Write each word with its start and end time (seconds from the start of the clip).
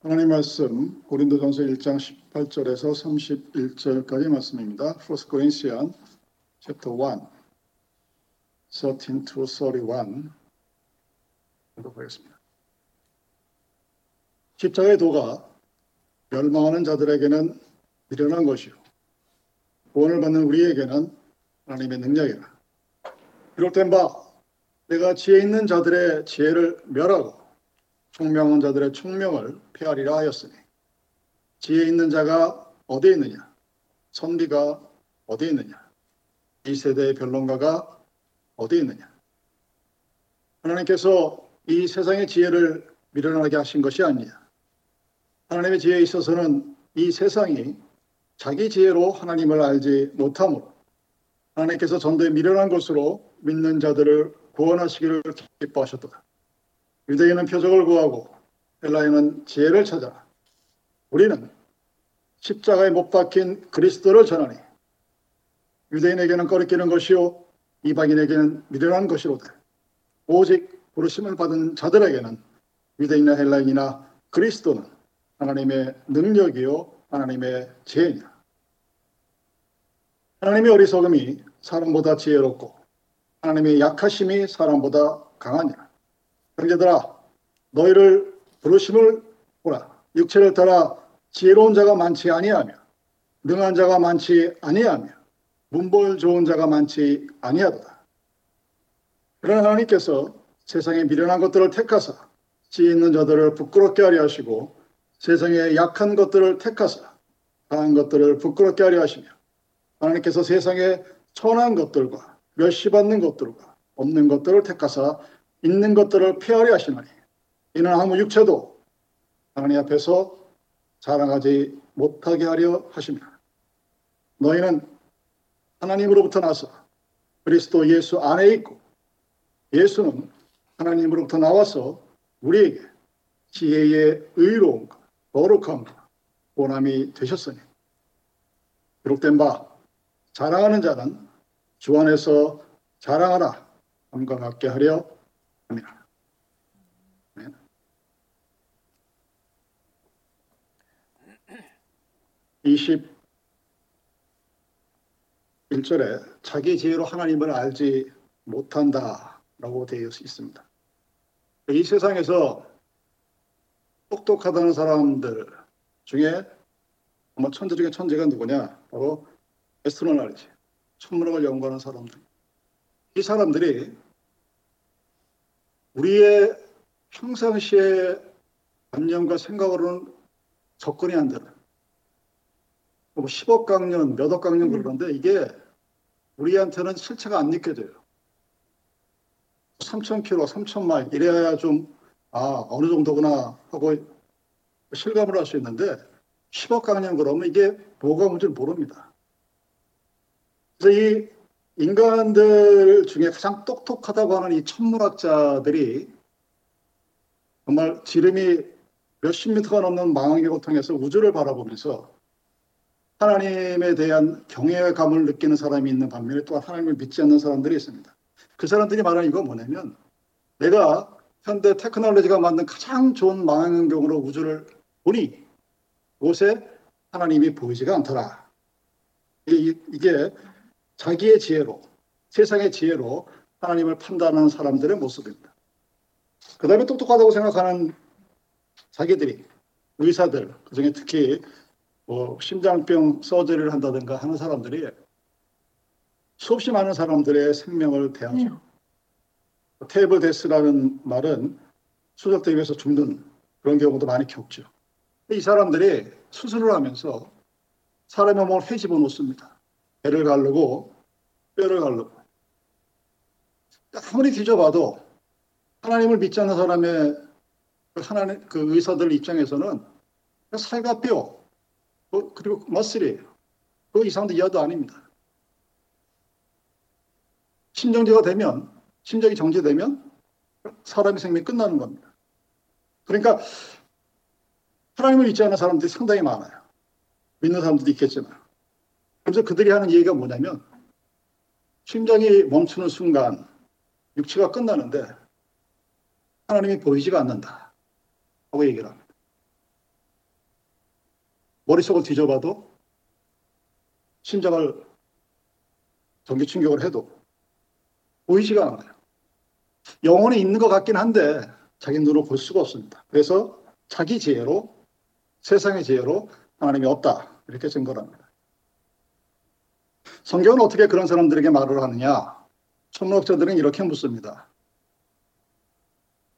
하나님 0.00 0.28
말씀 0.28 1.02
고린도전서 1.08 1.62
1장 1.62 1.96
18절에서 1.96 2.94
31절까지 2.94 4.28
말씀입니다. 4.28 4.92
1 4.92 5.16
Corinthians 5.28 5.98
chapter 6.60 6.96
1 6.96 7.26
13 8.68 9.24
to 9.24 9.44
31 9.44 10.30
읽어보겠습니다. 11.78 12.38
십자가의 14.58 14.98
도가 14.98 15.44
멸망하는 16.30 16.84
자들에게는 16.84 17.58
미련한 18.06 18.44
것이요 18.44 18.74
구원을 19.94 20.20
받는 20.20 20.44
우리에게는 20.44 21.12
하나님의 21.66 21.98
능력이라. 21.98 22.58
비롯된 23.56 23.90
바 23.90 24.08
내가 24.86 25.14
지혜 25.14 25.40
있는 25.40 25.66
자들의 25.66 26.24
지혜를 26.24 26.84
멸하고 26.86 27.47
총명한 28.12 28.60
자들의 28.60 28.92
총명을 28.92 29.60
폐하리라 29.72 30.16
하였으니 30.18 30.52
지혜 31.60 31.86
있는 31.86 32.10
자가 32.10 32.70
어디에 32.86 33.12
있느냐? 33.12 33.52
선비가 34.12 34.80
어디에 35.26 35.50
있느냐? 35.50 35.88
이 36.66 36.74
세대의 36.74 37.14
변론가가 37.14 37.98
어디에 38.56 38.80
있느냐? 38.80 39.10
하나님께서 40.62 41.48
이 41.66 41.86
세상의 41.86 42.26
지혜를 42.26 42.88
미련하게 43.10 43.56
하신 43.56 43.82
것이 43.82 44.02
아니냐? 44.02 44.48
하나님의 45.48 45.78
지혜에 45.78 46.02
있어서는 46.02 46.76
이 46.94 47.10
세상이 47.10 47.76
자기 48.36 48.70
지혜로 48.70 49.10
하나님을 49.12 49.60
알지 49.60 50.12
못하므로 50.14 50.72
하나님께서 51.54 51.98
전도에 51.98 52.30
미련한 52.30 52.68
것으로 52.68 53.34
믿는 53.40 53.80
자들을 53.80 54.32
구원하시기를 54.52 55.22
기뻐하셨도다. 55.60 56.22
유대인은 57.08 57.46
표적을 57.46 57.84
구하고 57.84 58.28
헬라인은 58.84 59.46
지혜를 59.46 59.84
찾아 59.84 60.24
우리는 61.10 61.50
십자가에 62.40 62.90
못 62.90 63.10
박힌 63.10 63.68
그리스도를 63.70 64.26
전하니 64.26 64.58
유대인에게는 65.90 66.46
꺼리끼는 66.46 66.88
것이요 66.88 67.44
이방인에게는 67.84 68.64
미련한 68.68 69.06
것이로다. 69.06 69.54
오직 70.26 70.78
부르심을 70.94 71.36
받은 71.36 71.76
자들에게는 71.76 72.42
유대인이나 73.00 73.36
헬라인이나 73.36 74.10
그리스도는 74.30 74.84
하나님의 75.38 75.94
능력이요 76.08 76.92
하나님의 77.10 77.70
지혜냐. 77.84 78.38
하나님의 80.40 80.72
어리석음이 80.72 81.44
사람보다 81.62 82.16
지혜롭고 82.16 82.74
하나님의 83.40 83.80
약하심이 83.80 84.46
사람보다 84.46 85.22
강하냐. 85.38 85.87
형제들아 86.58 87.16
너희를 87.70 88.34
부르심을 88.60 89.22
보라. 89.62 89.88
육체를 90.16 90.54
따라 90.54 90.96
지혜로운 91.30 91.74
자가 91.74 91.94
많지 91.94 92.30
아니하며 92.30 92.74
능한 93.44 93.74
자가 93.74 93.98
많지 93.98 94.54
아니하며 94.60 95.08
문벌 95.70 96.18
좋은 96.18 96.44
자가 96.44 96.66
많지 96.66 97.28
아니하도다. 97.40 98.04
그러나 99.40 99.68
하나님께서 99.68 100.34
세상에 100.64 101.04
미련한 101.04 101.40
것들을 101.40 101.70
택하사 101.70 102.14
지혜 102.70 102.90
있는 102.90 103.12
자들을 103.12 103.54
부끄럽게 103.54 104.02
하려 104.02 104.22
하시고 104.24 104.76
세상에 105.18 105.76
약한 105.76 106.16
것들을 106.16 106.58
택하사 106.58 107.12
강한 107.68 107.94
것들을 107.94 108.38
부끄럽게 108.38 108.82
하려 108.82 109.00
하시며 109.00 109.26
하나님께서 110.00 110.42
세상에 110.42 111.02
천한 111.34 111.74
것들과 111.74 112.38
멸시받는 112.54 113.20
것들과 113.20 113.76
없는 113.94 114.28
것들을 114.28 114.62
택하사 114.62 115.18
있는 115.62 115.94
것들을 115.94 116.38
폐하려 116.38 116.74
하시나니 116.74 117.08
이는 117.74 117.92
아무 117.92 118.18
육체도 118.18 118.78
하나님 119.54 119.78
앞에서 119.80 120.36
자랑하지 121.00 121.78
못하게 121.94 122.44
하려 122.44 122.88
하십니다. 122.92 123.38
너희는 124.38 124.86
하나님으로부터 125.80 126.40
나서 126.40 126.70
그리스도 127.44 127.88
예수 127.88 128.18
안에 128.20 128.48
있고 128.54 128.78
예수는 129.72 130.30
하나님으로부터 130.76 131.38
나와서 131.38 132.00
우리에게 132.40 132.80
지혜의 133.50 134.28
의로움과 134.36 134.98
거룩함과 135.32 136.08
원함이 136.54 137.14
되셨으니 137.14 137.58
기록된 139.02 139.38
바 139.38 139.66
자랑하는 140.32 140.82
자는 140.82 141.28
주 141.78 141.98
안에서 141.98 142.60
자랑하라 143.00 143.66
함과 144.10 144.36
같게 144.36 144.68
하려 144.68 145.17
합니다. 145.68 146.06
21절에 152.64 153.08
자기 156.42 156.76
지혜로 156.76 157.04
하나님을 157.04 157.50
알지 157.50 158.10
못한다 158.44 159.40
라고 159.58 159.86
되어 159.86 160.08
있습니다. 160.08 160.64
이 161.70 161.82
세상에서 161.82 162.66
똑똑하다는 164.08 164.72
사람들 164.72 165.46
중에 166.04 166.44
아마 167.36 167.50
천재 167.50 167.76
중에 167.76 167.90
천재가 167.90 168.26
누구냐? 168.26 168.80
바로 168.90 169.26
에스트로나리지. 169.84 170.48
천문학을 170.98 171.44
연구하는 171.44 171.78
사람들. 171.78 172.20
이 173.16 173.22
사람들이 173.22 173.96
우리의 175.98 176.56
평상시의 177.10 178.22
감정과 178.92 179.36
생각으로는 179.36 180.14
접근이 180.78 181.14
안 181.14 181.28
되는 181.28 181.46
뭐 183.14 183.26
10억 183.26 183.66
강년, 183.66 184.14
몇억 184.14 184.40
강년 184.40 184.72
음. 184.72 184.82
그러는데 184.82 185.12
이게 185.12 185.46
우리한테는 186.36 186.94
실체가 186.94 187.38
안 187.38 187.50
느껴져요. 187.50 187.90
3,000km, 189.80 190.46
3,000마일 190.46 191.12
이래야 191.12 191.56
좀 191.56 191.92
아, 192.30 192.64
어느 192.68 192.88
정도구나 192.88 193.58
하고 193.70 193.96
실감을 194.94 195.36
할 195.36 195.46
수 195.46 195.56
있는데 195.56 195.96
10억 196.52 196.82
강년 196.82 197.16
그러면 197.16 197.48
이게 197.48 197.76
뭐가 198.00 198.28
뭔지 198.28 198.46
모릅니다. 198.46 199.12
그래서 200.78 201.00
이 201.00 201.28
인간들 201.78 203.06
중에 203.06 203.30
가장 203.30 203.64
똑똑하다고 203.64 204.36
하는 204.36 204.56
이 204.56 204.64
천문학자들이 204.64 206.12
정말 207.64 208.02
지름이 208.04 208.64
몇십 209.20 209.52
미터가 209.52 209.80
넘는 209.82 210.12
망원경을 210.12 210.60
통해서 210.60 210.94
우주를 210.94 211.32
바라보면서 211.32 212.12
하나님에 213.20 213.94
대한 213.94 214.44
경외감을 214.48 215.24
느끼는 215.26 215.56
사람이 215.56 215.88
있는 215.90 216.08
반면에 216.08 216.44
또 216.44 216.58
하나님을 216.58 216.94
믿지 216.94 217.22
않는 217.22 217.38
사람들이 217.38 217.76
있습니다. 217.76 218.14
그 218.56 218.66
사람들이 218.66 219.02
말하는 219.02 219.28
이건 219.28 219.44
뭐냐면 219.44 219.96
내가 220.58 221.16
현대 221.44 221.76
테크놀로지가 221.76 222.40
만든 222.40 222.66
가장 222.66 223.14
좋은 223.14 223.44
망원경으로 223.44 224.16
우주를 224.18 224.66
보니 225.04 225.46
곳에 226.18 226.68
하나님이 227.12 227.54
보이지가 227.54 227.94
않더라. 227.96 228.48
이게 229.46 230.32
자기의 230.98 231.38
지혜로 231.38 231.80
세상의 232.28 232.70
지혜로 232.70 233.26
하나님을 233.60 233.98
판단하는 233.98 234.48
사람들의 234.48 234.98
모습입니다. 234.98 235.54
그 236.58 236.68
다음에 236.68 236.84
똑똑하다고 236.84 237.30
생각하는 237.30 237.94
자기들이 238.90 239.44
의사들 239.98 240.54
그중에 240.64 240.92
특히 240.92 241.40
뭐 242.04 242.38
심장병 242.40 243.22
서저리를 243.22 243.72
한다든가 243.72 244.16
하는 244.16 244.36
사람들이 244.36 244.88
수없이 246.36 246.70
많은 246.70 246.92
사람들의 246.92 247.54
생명을 247.54 248.12
대하죠. 248.12 248.36
네. 248.36 249.86
테이블 249.88 250.20
데스라는 250.20 251.00
말은 251.04 251.58
수술 252.16 252.42
대비해서 252.42 252.74
죽는 252.74 253.24
그런 253.62 253.78
경우도 253.78 254.06
많이 254.06 254.26
겪죠. 254.26 254.64
이 255.30 255.40
사람들이 255.40 256.10
수술을 256.30 256.72
하면서 256.72 257.30
사람의 258.08 258.46
몸을 258.46 258.62
헤집어 258.62 258.98
놓습니다. 258.98 259.57
배를 260.08 260.24
가르고 260.24 260.94
뼈를 261.54 261.80
가르고 261.80 262.10
아무리 264.12 264.30
뒤져봐도 264.30 264.98
하나님을 265.82 266.18
믿지 266.18 266.40
않는 266.40 266.56
사람의 266.56 267.28
그 267.94 268.02
하나님 268.02 268.46
그 268.46 268.74
의사들 268.74 269.12
입장에서는 269.12 269.84
살과 270.56 271.00
뼈 271.00 271.38
그, 272.10 272.32
그리고 272.32 272.64
머슬이에요. 272.68 273.36
그 273.92 274.06
이상도 274.06 274.32
이하도 274.32 274.60
아닙니다. 274.60 275.02
심정지가 277.72 278.22
되면, 278.22 278.70
심정이 279.02 279.34
정지되면 279.34 280.10
사람의 280.84 281.20
생명이 281.20 281.44
끝나는 281.44 281.76
겁니다. 281.76 282.14
그러니까 283.04 283.38
하나님을 284.96 285.26
믿지 285.26 285.42
않는 285.42 285.56
사람들이 285.56 285.88
상당히 285.88 286.22
많아요. 286.22 286.62
믿는 287.40 287.60
사람들도 287.60 287.90
있겠지만. 287.90 288.37
그래서 289.28 289.42
그들이 289.42 289.68
하는 289.68 289.90
얘기가 289.90 290.14
뭐냐면 290.14 290.64
심장이 291.84 292.44
멈추는 292.44 292.88
순간 292.88 293.46
육체가 294.16 294.50
끝나는데 294.50 295.04
하나님이 296.46 296.80
보이지가 296.80 297.20
않는다. 297.20 297.74
하고 298.50 298.66
얘기를 298.66 298.88
합니다. 298.88 299.06
머릿속을 301.64 302.04
뒤져봐도 302.04 302.74
심장을 304.22 304.82
전기 306.24 306.46
충격을 306.46 306.82
해도 306.82 307.10
보이지가 308.24 308.66
않아요. 308.66 308.94
영혼이 310.04 310.40
있는 310.40 310.58
것 310.58 310.68
같긴 310.68 310.96
한데 310.96 311.42
자기 311.78 311.98
눈으로 311.98 312.24
볼 312.24 312.38
수가 312.38 312.60
없습니다. 312.60 313.04
그래서 313.10 313.62
자기 313.88 314.18
지혜로 314.18 314.74
세상의 315.42 315.84
지혜로 315.84 316.30
하나님이 316.60 316.86
없다 316.86 317.42
이렇게 317.48 317.68
증거를 317.68 318.00
합니다. 318.00 318.27
성경은 320.24 320.60
어떻게 320.60 320.86
그런 320.86 321.06
사람들에게 321.06 321.50
말을 321.50 321.82
하느냐? 321.82 322.36
천문학자들은 322.90 323.56
이렇게 323.56 323.82
묻습니다. 323.82 324.48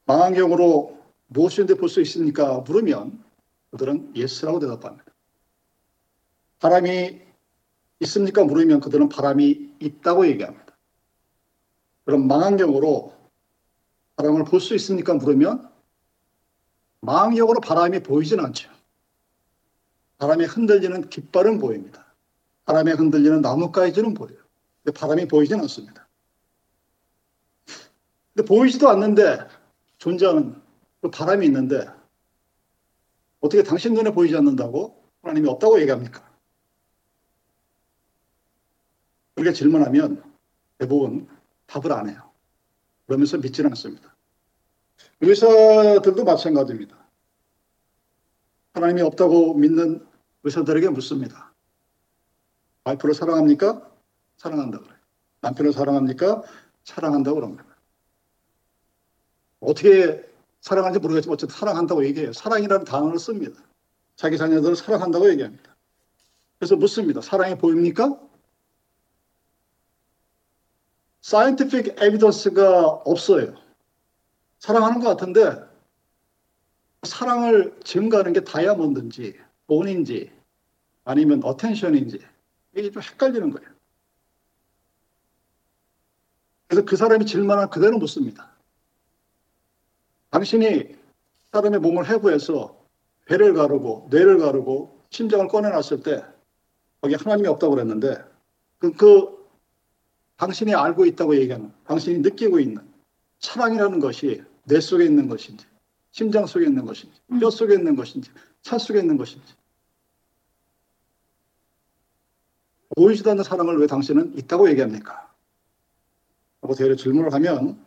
망원경으로 0.06 0.98
무엇이든지 1.28 1.74
볼 1.74 1.88
수 1.88 2.00
있습니까? 2.02 2.58
물으면 2.60 3.22
그들은 3.70 4.16
yes라고 4.16 4.58
대답합니다. 4.58 5.04
바람이 6.58 7.20
있습니까? 8.00 8.44
물으면 8.44 8.80
그들은 8.80 9.08
바람이 9.08 9.76
있다고 9.78 10.26
얘기합니다. 10.26 10.76
그럼 12.04 12.26
망원경으로 12.26 13.14
바람을 14.16 14.44
볼 14.44 14.60
수 14.60 14.74
있습니까? 14.74 15.14
물으면 15.14 15.70
망원경으로 17.00 17.60
바람이 17.60 18.02
보이진 18.02 18.40
않죠. 18.40 18.70
바람에 20.18 20.44
흔들리는 20.44 21.08
깃발은 21.08 21.58
보입니다. 21.60 22.09
바람에 22.64 22.92
흔들리는 22.92 23.40
나뭇가지는 23.40 24.14
보여요. 24.14 24.38
근데 24.82 24.98
바람이 24.98 25.26
보이진 25.28 25.60
않습니다. 25.60 26.08
근데 28.34 28.46
보이지도 28.46 28.88
않는데 28.88 29.46
존재하는 29.98 30.60
그 31.00 31.10
바람이 31.10 31.46
있는데 31.46 31.86
어떻게 33.40 33.62
당신 33.62 33.94
눈에 33.94 34.10
보이지 34.10 34.36
않는다고 34.36 35.02
하나님이 35.22 35.48
없다고 35.48 35.80
얘기합니까? 35.80 36.28
그렇게 39.34 39.52
질문하면 39.52 40.22
대부분 40.78 41.28
답을 41.66 41.92
안 41.92 42.08
해요. 42.08 42.30
그러면서 43.06 43.38
믿지는 43.38 43.70
않습니다. 43.70 44.14
의사들도 45.20 46.24
마찬가지입니다. 46.24 46.96
하나님이 48.74 49.02
없다고 49.02 49.54
믿는 49.54 50.06
의사들에게 50.44 50.88
묻습니다. 50.90 51.49
와이프를 52.84 53.14
사랑합니까? 53.14 53.90
사랑한다 54.36 54.78
그래요. 54.78 54.94
남편을 55.42 55.72
사랑합니까? 55.72 56.42
사랑한다고 56.84 57.36
그럽니다. 57.36 57.64
어떻게 59.60 60.26
사랑하는지 60.60 61.00
모르겠지만 61.00 61.34
어쨌든 61.34 61.56
사랑한다고 61.56 62.04
얘기해요. 62.06 62.32
사랑이라는 62.32 62.84
단어를 62.84 63.18
씁니다. 63.18 63.60
자기 64.16 64.36
자녀들을 64.38 64.76
사랑한다고 64.76 65.30
얘기합니다. 65.30 65.76
그래서 66.58 66.76
묻습니다. 66.76 67.20
사랑이 67.20 67.56
보입니까? 67.56 68.18
사이언티픽 71.22 72.00
에비던스가 72.00 72.86
없어요. 73.04 73.54
사랑하는 74.58 75.00
것 75.00 75.08
같은데 75.08 75.62
사랑을 77.02 77.78
증가하는 77.82 78.32
게 78.32 78.44
다이아몬드인지 78.44 79.38
돈인지 79.66 80.30
아니면 81.04 81.42
어텐션인지 81.44 82.20
이게 82.76 82.90
좀 82.90 83.02
헷갈리는 83.02 83.50
거예요. 83.50 83.70
그래서 86.68 86.84
그 86.84 86.96
사람이 86.96 87.26
질문한 87.26 87.70
그대로 87.70 87.98
묻습니다. 87.98 88.52
당신이 90.30 90.96
사람의 91.52 91.80
몸을 91.80 92.08
해부해서 92.08 92.78
배를 93.26 93.54
가르고 93.54 94.06
뇌를 94.10 94.38
가르고 94.38 95.00
심장을 95.10 95.46
꺼내놨을 95.48 96.02
때 96.04 96.24
거기 97.00 97.14
하나님이 97.14 97.48
없다고 97.48 97.74
그랬는데 97.74 98.24
그, 98.78 98.92
그 98.92 99.40
당신이 100.36 100.74
알고 100.74 101.06
있다고 101.06 101.36
얘기하는 101.36 101.72
당신이 101.84 102.20
느끼고 102.20 102.60
있는 102.60 102.88
사랑이라는 103.40 103.98
것이 103.98 104.42
뇌 104.64 104.80
속에 104.80 105.04
있는 105.04 105.28
것인지 105.28 105.66
심장 106.12 106.46
속에 106.46 106.66
있는 106.66 106.84
것인지 106.84 107.20
뼈 107.40 107.50
속에 107.50 107.74
있는 107.74 107.96
것인지 107.96 108.30
살 108.62 108.78
속에 108.78 109.00
있는 109.00 109.16
것인지 109.16 109.54
보이지도 112.96 113.30
않는 113.30 113.44
사랑을 113.44 113.78
왜 113.78 113.86
당신은 113.86 114.36
있다고 114.36 114.68
얘기합니까? 114.70 115.30
하고 116.62 116.74
대려 116.74 116.96
질문을 116.96 117.32
하면 117.34 117.84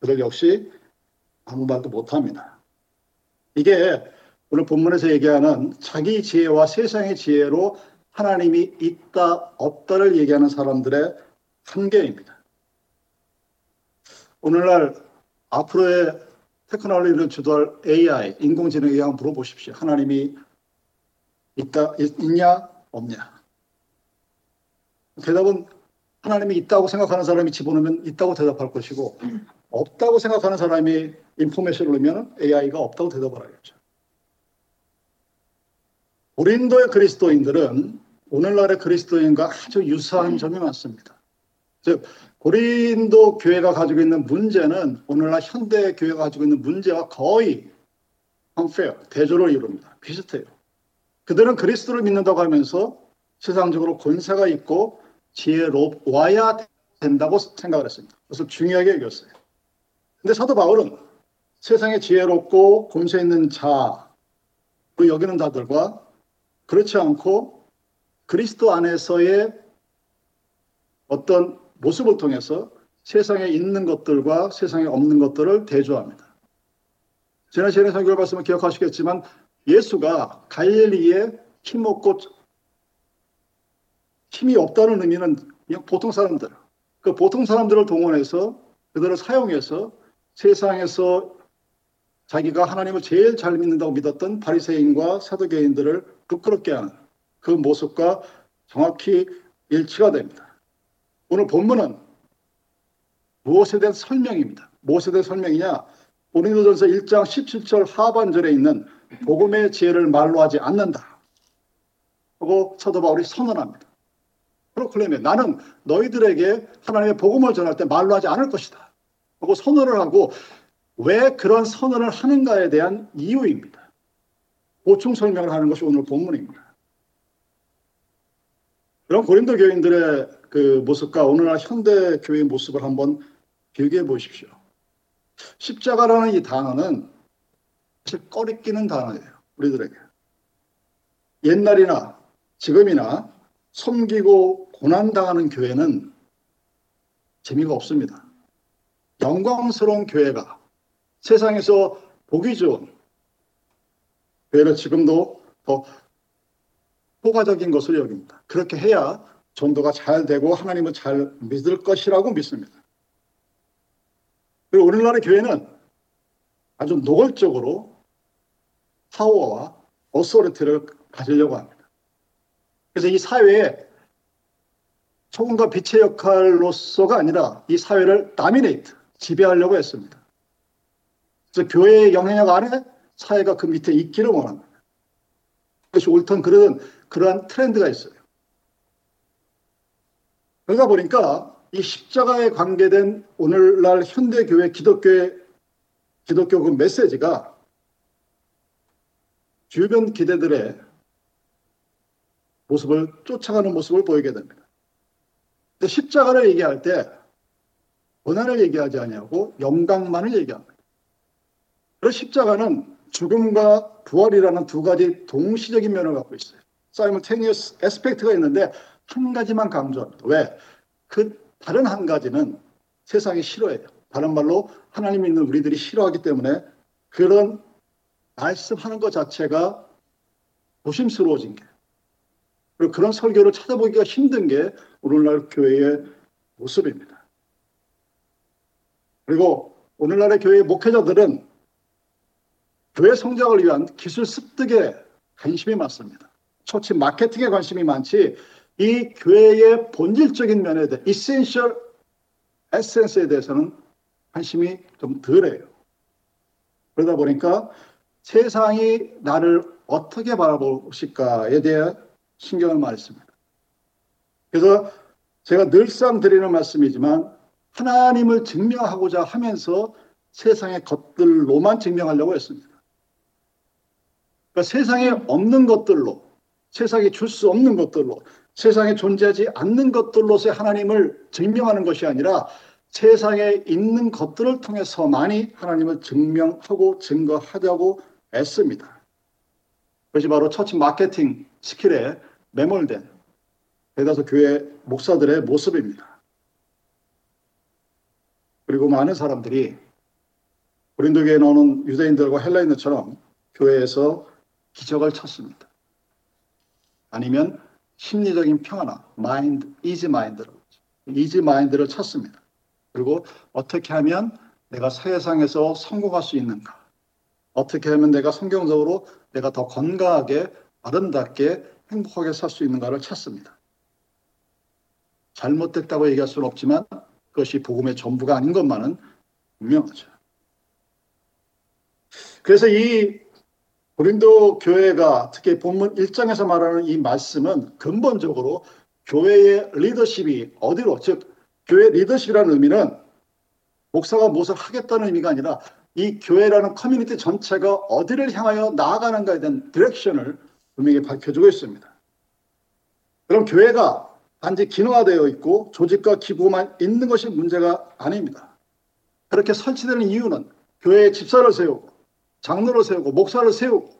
그들 0.00 0.18
역시 0.18 0.70
아무 1.44 1.66
말도 1.66 1.88
못합니다. 1.88 2.58
이게 3.54 4.02
오늘 4.50 4.64
본문에서 4.64 5.10
얘기하는 5.10 5.74
자기 5.80 6.22
지혜와 6.22 6.66
세상의 6.66 7.16
지혜로 7.16 7.78
하나님이 8.10 8.74
있다 8.80 9.52
없다를 9.58 10.16
얘기하는 10.16 10.48
사람들의 10.48 11.14
한계입니다. 11.64 12.36
오늘날 14.40 14.94
앞으로의 15.50 16.20
테크놀로지를 16.68 17.28
주도할 17.28 17.72
AI, 17.86 18.36
인공지능에 18.40 19.00
한번 19.00 19.16
물어보십시오. 19.16 19.74
하나님이 19.74 20.34
있다, 21.56 21.94
있냐, 21.98 22.68
없냐. 22.90 23.35
대답은 25.22 25.66
하나님이 26.22 26.56
있다고 26.56 26.88
생각하는 26.88 27.24
사람이 27.24 27.50
집어넣으면 27.50 28.06
있다고 28.06 28.34
대답할 28.34 28.70
것이고, 28.72 29.18
없다고 29.70 30.18
생각하는 30.18 30.56
사람이 30.56 31.12
인포메이션을 31.38 31.92
넣으면 31.92 32.34
AI가 32.40 32.78
없다고 32.78 33.10
대답을 33.10 33.40
하겠죠. 33.40 33.76
고린도의 36.36 36.88
그리스도인들은 36.88 38.00
오늘날의 38.30 38.78
그리스도인과 38.78 39.50
아주 39.50 39.84
유사한 39.84 40.36
점이 40.36 40.58
많습니다. 40.58 41.14
즉, 41.82 42.02
고린도 42.38 43.38
교회가 43.38 43.72
가지고 43.72 44.00
있는 44.00 44.26
문제는 44.26 45.02
오늘날 45.06 45.40
현대 45.40 45.94
교회가 45.94 46.24
가지고 46.24 46.44
있는 46.44 46.60
문제와 46.60 47.08
거의 47.08 47.70
unfair, 48.58 48.98
대조를 49.10 49.50
이룹니다. 49.50 49.96
비슷해요. 50.00 50.44
그들은 51.24 51.56
그리스도를 51.56 52.02
믿는다고 52.02 52.40
하면서 52.40 52.98
세상적으로 53.38 53.98
권세가 53.98 54.46
있고 54.48 55.00
지혜로워야 55.36 56.56
된다고 56.98 57.38
생각을 57.38 57.84
했습니다. 57.84 58.16
그래서 58.26 58.46
중요하게 58.46 58.94
여겼어요. 58.94 59.30
근데 60.20 60.34
사도 60.34 60.54
바울은 60.54 60.98
세상에 61.60 62.00
지혜롭고 62.00 62.88
권세 62.88 63.20
있는 63.20 63.48
자, 63.48 64.10
그 64.96 65.08
여기는 65.08 65.38
자들과 65.38 66.02
그렇지 66.66 66.96
않고 66.98 67.68
그리스도 68.24 68.72
안에서의 68.72 69.52
어떤 71.06 71.60
모습을 71.74 72.16
통해서 72.16 72.72
세상에 73.04 73.46
있는 73.46 73.84
것들과 73.84 74.50
세상에 74.50 74.86
없는 74.86 75.18
것들을 75.18 75.66
대조합니다. 75.66 76.34
지난 77.50 77.70
시간에 77.70 77.92
설교를 77.92 78.16
말씀을 78.16 78.42
기억하시겠지만 78.42 79.22
예수가 79.68 80.46
갈릴리에 80.48 81.38
힘없고 81.62 82.18
힘이 84.36 84.56
없다는 84.56 85.00
의미는 85.00 85.36
그냥 85.66 85.84
보통 85.86 86.12
사람들, 86.12 86.48
그 87.00 87.14
보통 87.14 87.46
사람들을 87.46 87.86
동원해서 87.86 88.60
그들을 88.92 89.16
사용해서 89.16 89.92
세상에서 90.34 91.34
자기가 92.26 92.64
하나님을 92.64 93.00
제일 93.00 93.36
잘 93.36 93.56
믿는다고 93.56 93.92
믿었던 93.92 94.40
바리새인과 94.40 95.20
사두개인들을 95.20 96.04
부끄럽게 96.28 96.72
하는 96.72 96.90
그 97.40 97.50
모습과 97.50 98.22
정확히 98.66 99.26
일치가 99.70 100.10
됩니다. 100.10 100.58
오늘 101.28 101.46
본문은 101.46 101.96
무엇에 103.44 103.78
대한 103.78 103.92
설명입니다. 103.94 104.70
무엇에 104.80 105.12
대한 105.12 105.22
설명이냐? 105.22 105.84
고린도전서 106.32 106.86
1장 106.86 107.22
17절 107.22 107.88
하반절에 107.88 108.50
있는 108.50 108.86
복음의 109.24 109.72
지혜를 109.72 110.08
말로 110.08 110.40
하지 110.42 110.58
않는다. 110.58 111.20
하고 112.40 112.76
사도 112.78 113.00
바울이 113.00 113.24
선언합니다. 113.24 113.85
프로클레임에 114.76 115.18
나는 115.18 115.58
너희들에게 115.84 116.68
하나님의 116.84 117.16
복음을 117.16 117.54
전할 117.54 117.76
때 117.76 117.84
말로 117.84 118.14
하지 118.14 118.28
않을 118.28 118.50
것이다. 118.50 118.92
하고 119.40 119.54
선언을 119.54 119.98
하고 119.98 120.30
왜 120.98 121.30
그런 121.36 121.64
선언을 121.64 122.10
하는가에 122.10 122.68
대한 122.68 123.10
이유입니다. 123.14 123.90
보충 124.84 125.14
설명을 125.14 125.50
하는 125.50 125.68
것이 125.68 125.84
오늘 125.84 126.04
본문입니다. 126.04 126.74
그런 129.08 129.24
고린도 129.24 129.56
교인들의 129.56 130.28
그 130.50 130.82
모습과 130.84 131.24
오늘날 131.24 131.58
현대 131.58 132.18
교회의 132.18 132.44
모습을 132.44 132.82
한번 132.82 133.20
비교해 133.72 134.04
보십시오. 134.04 134.48
십자가라는 135.58 136.34
이 136.34 136.42
단어는 136.42 137.08
사실 138.04 138.28
꺼리끼는 138.30 138.86
단어예요. 138.86 139.36
우리들에게. 139.56 139.94
옛날이나 141.44 142.18
지금이나 142.58 143.35
섬기고 143.76 144.70
고난당하는 144.72 145.50
교회는 145.50 146.12
재미가 147.42 147.74
없습니다. 147.74 148.24
영광스러운 149.20 150.06
교회가 150.06 150.58
세상에서 151.20 152.00
보기 152.26 152.56
좋은 152.56 152.90
교회를 154.50 154.76
지금도 154.76 155.42
더 155.64 155.84
효과적인 157.22 157.70
것으로 157.70 157.98
여깁니다. 158.00 158.42
그렇게 158.46 158.78
해야 158.78 159.22
전도가 159.52 159.92
잘 159.92 160.24
되고 160.24 160.54
하나님을 160.54 160.94
잘 160.94 161.32
믿을 161.40 161.82
것이라고 161.82 162.32
믿습니다. 162.32 162.82
그리고 164.70 164.86
오늘날의 164.86 165.20
교회는 165.20 165.68
아주 166.78 166.96
노골적으로 166.96 167.94
파워와 169.12 169.76
authority를 170.12 170.86
가지려고 171.12 171.56
합니다. 171.56 171.75
그래서 172.96 173.08
이 173.08 173.18
사회에 173.18 173.76
소금과 175.28 175.68
빛의 175.68 176.00
역할로서가 176.00 177.18
아니라 177.18 177.62
이 177.68 177.76
사회를 177.76 178.34
dominate, 178.36 178.94
지배하려고 179.18 179.76
했습니다. 179.76 180.18
그래서 181.52 181.68
교회의 181.68 182.14
영향력 182.14 182.48
안에 182.48 182.84
사회가 183.16 183.58
그 183.58 183.66
밑에 183.66 183.92
있기를 183.92 184.30
원합니다. 184.30 184.66
그것이 185.90 186.08
옳던 186.08 186.40
그런 186.40 186.80
그러한 187.10 187.48
트렌드가 187.48 187.86
있어요. 187.86 188.14
그러다 190.64 190.86
보니까 190.86 191.54
이 191.72 191.82
십자가에 191.82 192.48
관계된 192.48 193.26
오늘날 193.36 194.04
현대교회 194.04 194.70
기독교의 194.70 195.36
기독교 196.24 196.62
그 196.62 196.70
메시지가 196.70 197.54
주변 199.68 200.14
기대들의 200.14 200.85
모습을 202.68 203.12
쫓아가는 203.24 203.72
모습을 203.72 204.04
보이게 204.04 204.32
됩니다. 204.32 204.56
근데 205.78 205.88
십자가를 205.88 206.48
얘기할 206.50 206.82
때 206.82 207.10
고난을 208.24 208.60
얘기하지 208.60 208.98
아니하고 208.98 209.54
영광만을 209.60 210.34
얘기합니다. 210.36 210.74
그래서 212.00 212.18
십자가는 212.18 212.96
죽음과 213.10 214.02
부활이라는 214.04 214.66
두 214.66 214.82
가지 214.82 215.26
동시적인 215.26 215.92
면을 215.92 216.14
갖고 216.14 216.34
있어요. 216.34 216.60
사이먼테니어스 216.92 217.76
에스펙트가 217.82 218.32
있는데 218.34 218.72
한 219.06 219.32
가지만 219.32 219.70
강조합니다. 219.70 220.26
왜? 220.26 220.58
그 221.06 221.38
다른 221.58 221.86
한 221.86 222.06
가지는 222.06 222.58
세상이 223.04 223.42
싫어해요. 223.42 223.86
다른 224.10 224.34
말로 224.34 224.68
하나님 224.90 225.22
믿는 225.22 225.42
우리들이 225.42 225.76
싫어하기 225.76 226.22
때문에 226.22 226.64
그런 227.08 227.62
말씀하는 228.34 228.98
것 228.98 229.10
자체가 229.10 229.86
조심스러워진 230.84 231.54
게 231.54 231.64
그리고 232.76 232.92
그런 232.92 233.12
설교를 233.12 233.52
찾아보기가 233.52 234.02
힘든 234.04 234.46
게 234.48 234.72
오늘날 235.00 235.48
교회의 235.48 236.04
모습입니다. 236.56 237.24
그리고 239.24 239.76
오늘날의 239.98 240.38
교회의 240.38 240.62
목회자들은 240.64 241.46
교회 242.94 243.14
성장을 243.14 243.62
위한 243.64 243.86
기술 243.96 244.24
습득에 244.24 244.94
관심이 245.36 245.74
많습니다. 245.74 246.30
초치 246.64 246.94
마케팅에 246.94 247.48
관심이 247.48 247.84
많지 247.84 248.36
이 248.78 249.08
교회의 249.16 249.90
본질적인 249.92 250.62
면에 250.62 250.88
대해 250.88 251.02
이센셜 251.06 251.76
에센스에 252.72 253.28
대해서는 253.28 253.72
관심이 254.32 254.78
좀 254.98 255.20
덜해요. 255.22 255.66
그러다 256.94 257.16
보니까 257.16 257.70
세상이 258.22 259.12
나를 259.20 259.62
어떻게 259.86 260.34
바라보실까에 260.34 261.62
대해 261.62 261.94
신경을 262.38 262.98
씁니다. 262.98 263.26
그래서 264.50 264.90
제가 265.44 265.70
늘상 265.70 266.20
드리는 266.20 266.50
말씀이지만 266.50 267.34
하나님을 267.72 268.44
증명하고자 268.44 269.22
하면서 269.22 269.94
세상의 270.32 270.84
것들로만 270.84 271.80
증명하려고 271.80 272.34
했습니다. 272.34 272.68
그러니까 274.52 274.62
세상에 274.62 275.10
없는 275.26 275.66
것들로, 275.66 276.24
세상에 276.70 277.10
줄 277.10 277.28
수 277.28 277.48
없는 277.50 277.76
것들로, 277.76 278.22
세상에 278.54 278.94
존재하지 278.94 279.48
않는 279.54 279.92
것들로서 279.92 280.50
하나님을 280.50 281.28
증명하는 281.30 281.84
것이 281.84 282.06
아니라 282.06 282.46
세상에 282.88 283.62
있는 283.66 284.10
것들을 284.10 284.62
통해서많이 284.62 285.52
하나님을 285.54 286.00
증명하고 286.00 286.98
증거하자고 286.98 288.00
애씁니다. 288.34 289.02
그것이 290.06 290.28
바로 290.28 290.48
church 290.48 290.76
marketing 290.76 291.46
skill에 291.60 292.18
매몰된 292.56 293.08
대다수 293.94 294.24
교회 294.24 294.60
목사들의 294.84 295.42
모습입니다. 295.42 296.20
그리고 298.64 298.88
많은 298.88 299.14
사람들이 299.14 299.76
고린도교에 300.96 301.38
나오는 301.38 301.86
유대인들과 301.86 302.38
헬라인들처럼 302.38 303.16
교회에서 303.54 304.26
기적을 304.72 305.12
찾습니다. 305.12 305.68
아니면 307.10 307.60
심리적인 307.98 308.62
평화나 308.62 309.06
mind, 309.14 309.70
easy 309.82 310.08
mind를 310.08 310.52
easy 311.08 311.42
mind를 311.42 311.88
찾습니다. 311.88 312.40
그리고 312.92 313.24
어떻게 313.52 313.92
하면 313.94 314.36
내가 314.68 314.90
세상에서 314.90 315.74
성공할 315.74 316.22
수 316.22 316.36
있는가? 316.36 316.74
어떻게 317.52 317.90
하면 317.90 318.10
내가 318.10 318.32
성경적으로 318.32 319.06
내가 319.32 319.50
더 319.50 319.66
건강하게 319.66 320.52
아름답게 320.82 321.75
행복하게 321.90 322.32
살 322.32 322.50
수 322.50 322.64
있는가를 322.64 323.00
찾습니다. 323.00 323.58
잘못됐다고 325.34 326.08
얘기할 326.10 326.26
수는 326.26 326.46
없지만 326.46 326.84
그것이 327.30 327.62
복음의 327.62 327.96
전부가 327.96 328.36
아닌 328.36 328.52
것만은 328.52 328.96
분명하죠. 329.58 330.08
그래서 332.42 332.68
이 332.68 333.20
고린도 333.96 334.58
교회가 334.58 335.30
특히 335.32 335.58
본문 335.58 335.94
1장에서 335.94 336.46
말하는 336.46 336.84
이 336.84 336.98
말씀은 336.98 337.78
근본적으로 337.78 338.64
교회의 339.06 339.70
리더십이 339.74 340.54
어디로 340.60 341.00
즉 341.00 341.34
교회 341.66 341.90
리더십이라는 341.90 342.52
의미는 342.52 342.96
목사가 343.92 344.28
무엇을 344.28 344.54
하겠다는 344.54 345.06
의미가 345.06 345.30
아니라 345.30 345.60
이 345.94 346.18
교회라는 346.18 346.74
커뮤니티 346.74 347.16
전체가 347.16 347.74
어디를 347.74 348.32
향하여 348.32 348.72
나아가는가에 348.72 349.40
대한 349.40 349.72
direction을 349.72 350.38
분명히 350.76 351.02
밝혀주고 351.02 351.48
있습니다. 351.48 351.96
그럼 353.26 353.44
교회가 353.44 354.14
단지 354.40 354.68
기능화되어 354.68 355.26
있고 355.28 355.72
조직과 355.74 356.16
기구만 356.16 356.76
있는 356.80 357.08
것이 357.08 357.28
문제가 357.28 357.90
아닙니다. 357.98 358.56
그렇게 359.28 359.52
설치되는 359.52 360.02
이유는 360.02 360.48
교회에 360.82 361.10
집사를 361.10 361.50
세우고 361.50 361.88
장로를 362.42 362.84
세우고 362.84 363.12
목사를 363.12 363.50
세우고 363.52 363.96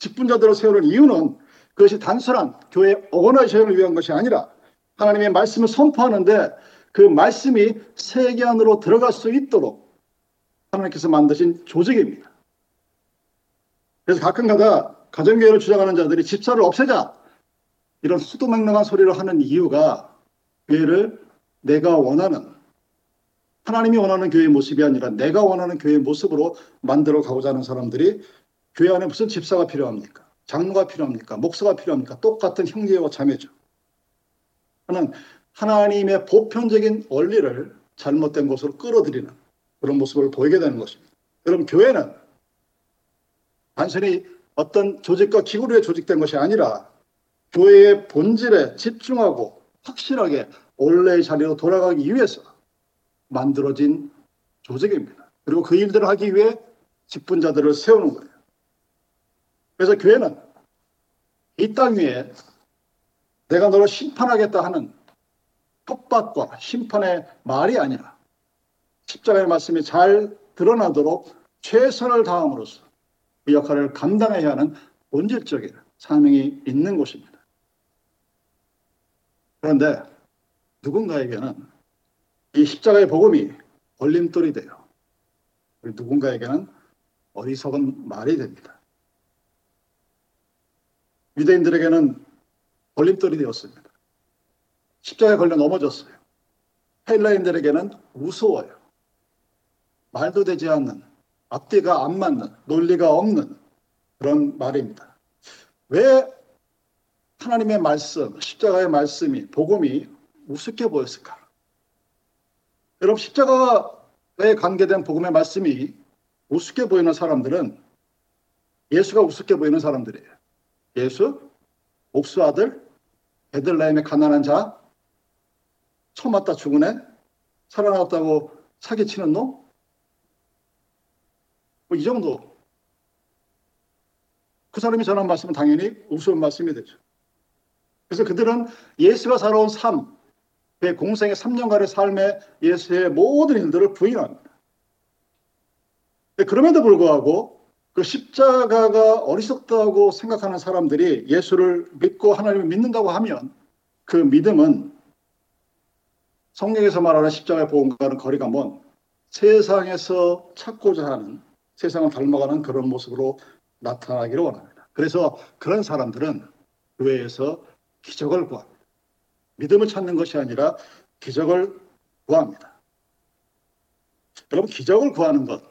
직분자들을 0.00 0.54
세우는 0.54 0.84
이유는 0.84 1.38
그것이 1.74 2.00
단순한 2.00 2.58
교회 2.72 3.08
오거나이션을 3.12 3.76
위한 3.76 3.94
것이 3.94 4.10
아니라 4.12 4.50
하나님의 4.96 5.30
말씀을 5.30 5.68
선포하는데 5.68 6.50
그 6.90 7.02
말씀이 7.02 7.74
세계 7.94 8.44
안으로 8.44 8.80
들어갈 8.80 9.12
수 9.12 9.32
있도록 9.32 9.96
하나님께서 10.72 11.08
만드신 11.08 11.66
조직입니다. 11.66 12.28
그래서 14.04 14.20
가끔가다 14.20 14.97
가정교회를 15.10 15.58
주장하는 15.58 15.96
자들이 15.96 16.24
집사를 16.24 16.62
없애자 16.62 17.14
이런 18.02 18.18
수도맹랑한 18.18 18.84
소리를 18.84 19.18
하는 19.18 19.40
이유가 19.40 20.16
교회를 20.68 21.20
내가 21.60 21.96
원하는 21.96 22.54
하나님이 23.64 23.98
원하는 23.98 24.30
교회의 24.30 24.48
모습이 24.48 24.82
아니라 24.82 25.10
내가 25.10 25.42
원하는 25.42 25.76
교회의 25.78 25.98
모습으로 25.98 26.56
만들어 26.80 27.20
가고자 27.20 27.50
하는 27.50 27.62
사람들이 27.62 28.22
교회 28.74 28.94
안에 28.94 29.06
무슨 29.06 29.28
집사가 29.28 29.66
필요합니까? 29.66 30.26
장로가 30.46 30.86
필요합니까? 30.86 31.36
목사가 31.36 31.76
필요합니까? 31.76 32.20
똑같은 32.20 32.66
형제와 32.66 33.10
자매죠. 33.10 33.50
하는 34.86 35.12
하나님의 35.52 36.24
보편적인 36.24 37.06
원리를 37.10 37.76
잘못된 37.96 38.48
곳으로 38.48 38.78
끌어들이는 38.78 39.30
그런 39.80 39.98
모습을 39.98 40.30
보이게 40.30 40.58
되는 40.58 40.78
것입니다. 40.78 41.12
그럼 41.42 41.66
교회는 41.66 42.14
단순히 43.74 44.24
어떤 44.58 45.00
조직과 45.02 45.42
기구로 45.42 45.80
조직된 45.80 46.18
것이 46.18 46.36
아니라 46.36 46.90
교회의 47.52 48.08
본질에 48.08 48.74
집중하고 48.74 49.62
확실하게 49.84 50.48
원래의 50.76 51.22
자리로 51.22 51.56
돌아가기 51.56 52.12
위해서 52.12 52.42
만들어진 53.28 54.10
조직입니다. 54.62 55.30
그리고 55.44 55.62
그 55.62 55.76
일들을 55.76 56.08
하기 56.08 56.34
위해 56.34 56.58
직분자들을 57.06 57.72
세우는 57.72 58.14
거예요. 58.14 58.30
그래서 59.76 59.94
교회는 59.96 60.36
이 61.58 61.72
땅 61.72 61.94
위에 61.94 62.32
내가 63.46 63.68
너를 63.68 63.86
심판하겠다 63.86 64.64
하는 64.64 64.92
협박과 65.86 66.58
심판의 66.58 67.28
말이 67.44 67.78
아니라 67.78 68.18
십자가의 69.06 69.46
말씀이 69.46 69.84
잘 69.84 70.36
드러나도록 70.56 71.32
최선을 71.60 72.24
다함으로써 72.24 72.87
그 73.48 73.54
역할을 73.54 73.94
감당해야 73.94 74.50
하는 74.50 74.74
본질적인 75.10 75.74
사명이 75.96 76.64
있는 76.66 76.98
곳입니다. 76.98 77.32
그런데 79.62 80.02
누군가에게는 80.82 81.54
이 82.56 82.66
십자가의 82.66 83.08
복음이 83.08 83.50
걸림돌이 83.96 84.52
돼요. 84.52 84.86
누군가에게는 85.80 86.68
어리석은 87.32 88.06
말이 88.06 88.36
됩니다. 88.36 88.78
유대인들에게는 91.38 92.22
걸림돌이 92.96 93.38
되었습니다. 93.38 93.82
십자가에 95.00 95.36
걸려 95.38 95.56
넘어졌어요. 95.56 96.14
헬라인들에게는 97.08 97.92
무서워요. 98.12 98.78
말도 100.10 100.44
되지 100.44 100.68
않는, 100.68 101.02
앞뒤가 101.48 102.04
안 102.04 102.18
맞는, 102.18 102.54
논리가 102.66 103.10
없는 103.12 103.58
그런 104.18 104.58
말입니다. 104.58 105.16
왜 105.88 106.26
하나님의 107.38 107.78
말씀, 107.78 108.38
십자가의 108.40 108.88
말씀이, 108.88 109.46
복음이 109.46 110.08
우습게 110.48 110.88
보였을까? 110.88 111.38
여러분, 113.00 113.18
십자가에 113.18 114.54
관계된 114.58 115.04
복음의 115.04 115.30
말씀이 115.30 115.94
우습게 116.48 116.86
보이는 116.86 117.12
사람들은 117.12 117.80
예수가 118.90 119.20
우습게 119.22 119.56
보이는 119.56 119.78
사람들이에요. 119.78 120.28
예수, 120.96 121.50
옥수 122.12 122.42
아들, 122.42 122.86
베들레헴의 123.52 124.02
가난한 124.04 124.42
자, 124.42 124.78
처음 126.14 126.34
왔다 126.34 126.54
죽은 126.54 126.84
애, 126.84 126.96
살아났다고 127.68 128.50
사기치는 128.80 129.32
놈? 129.32 129.67
뭐 131.88 131.98
이 131.98 132.02
정도. 132.02 132.56
그 134.70 134.80
사람이 134.80 135.04
전한 135.04 135.26
말씀은 135.26 135.54
당연히 135.54 135.96
우스운 136.08 136.38
말씀이 136.38 136.72
되죠. 136.74 136.96
그래서 138.06 138.24
그들은 138.24 138.66
예수가 138.98 139.38
살아온 139.38 139.68
삶, 139.68 140.16
그의 140.80 140.96
공생의 140.96 141.34
3년간의 141.34 141.86
삶의 141.86 142.40
예수의 142.62 143.10
모든 143.10 143.56
일들을 143.56 143.94
부인합니다. 143.94 144.42
그럼에도 146.46 146.82
불구하고 146.82 147.58
그 147.92 148.04
십자가가 148.04 149.20
어리석다고 149.24 150.12
생각하는 150.12 150.58
사람들이 150.58 151.26
예수를 151.28 151.88
믿고 151.94 152.34
하나님을 152.34 152.66
믿는다고 152.66 153.10
하면 153.10 153.52
그 154.04 154.16
믿음은 154.16 154.96
성경에서 156.52 157.00
말하는 157.00 157.30
십자가의 157.30 157.66
복음과는 157.68 158.18
거리가 158.18 158.48
먼 158.48 158.80
세상에서 159.30 160.50
찾고자 160.54 161.06
하는 161.06 161.47
세상을 161.78 162.10
닮아가는 162.10 162.62
그런 162.62 162.88
모습으로 162.88 163.38
나타나기를 163.78 164.42
원합니다. 164.42 164.88
그래서 164.92 165.38
그런 165.58 165.84
사람들은 165.84 166.44
교회에서 166.98 167.64
기적을 168.02 168.48
구합니다. 168.48 168.80
믿음을 169.56 169.86
찾는 169.86 170.16
것이 170.16 170.38
아니라 170.38 170.76
기적을 171.20 171.78
구합니다. 172.26 172.80
여러분 174.50 174.68
기적을 174.68 175.12
구하는 175.12 175.44
것 175.44 175.62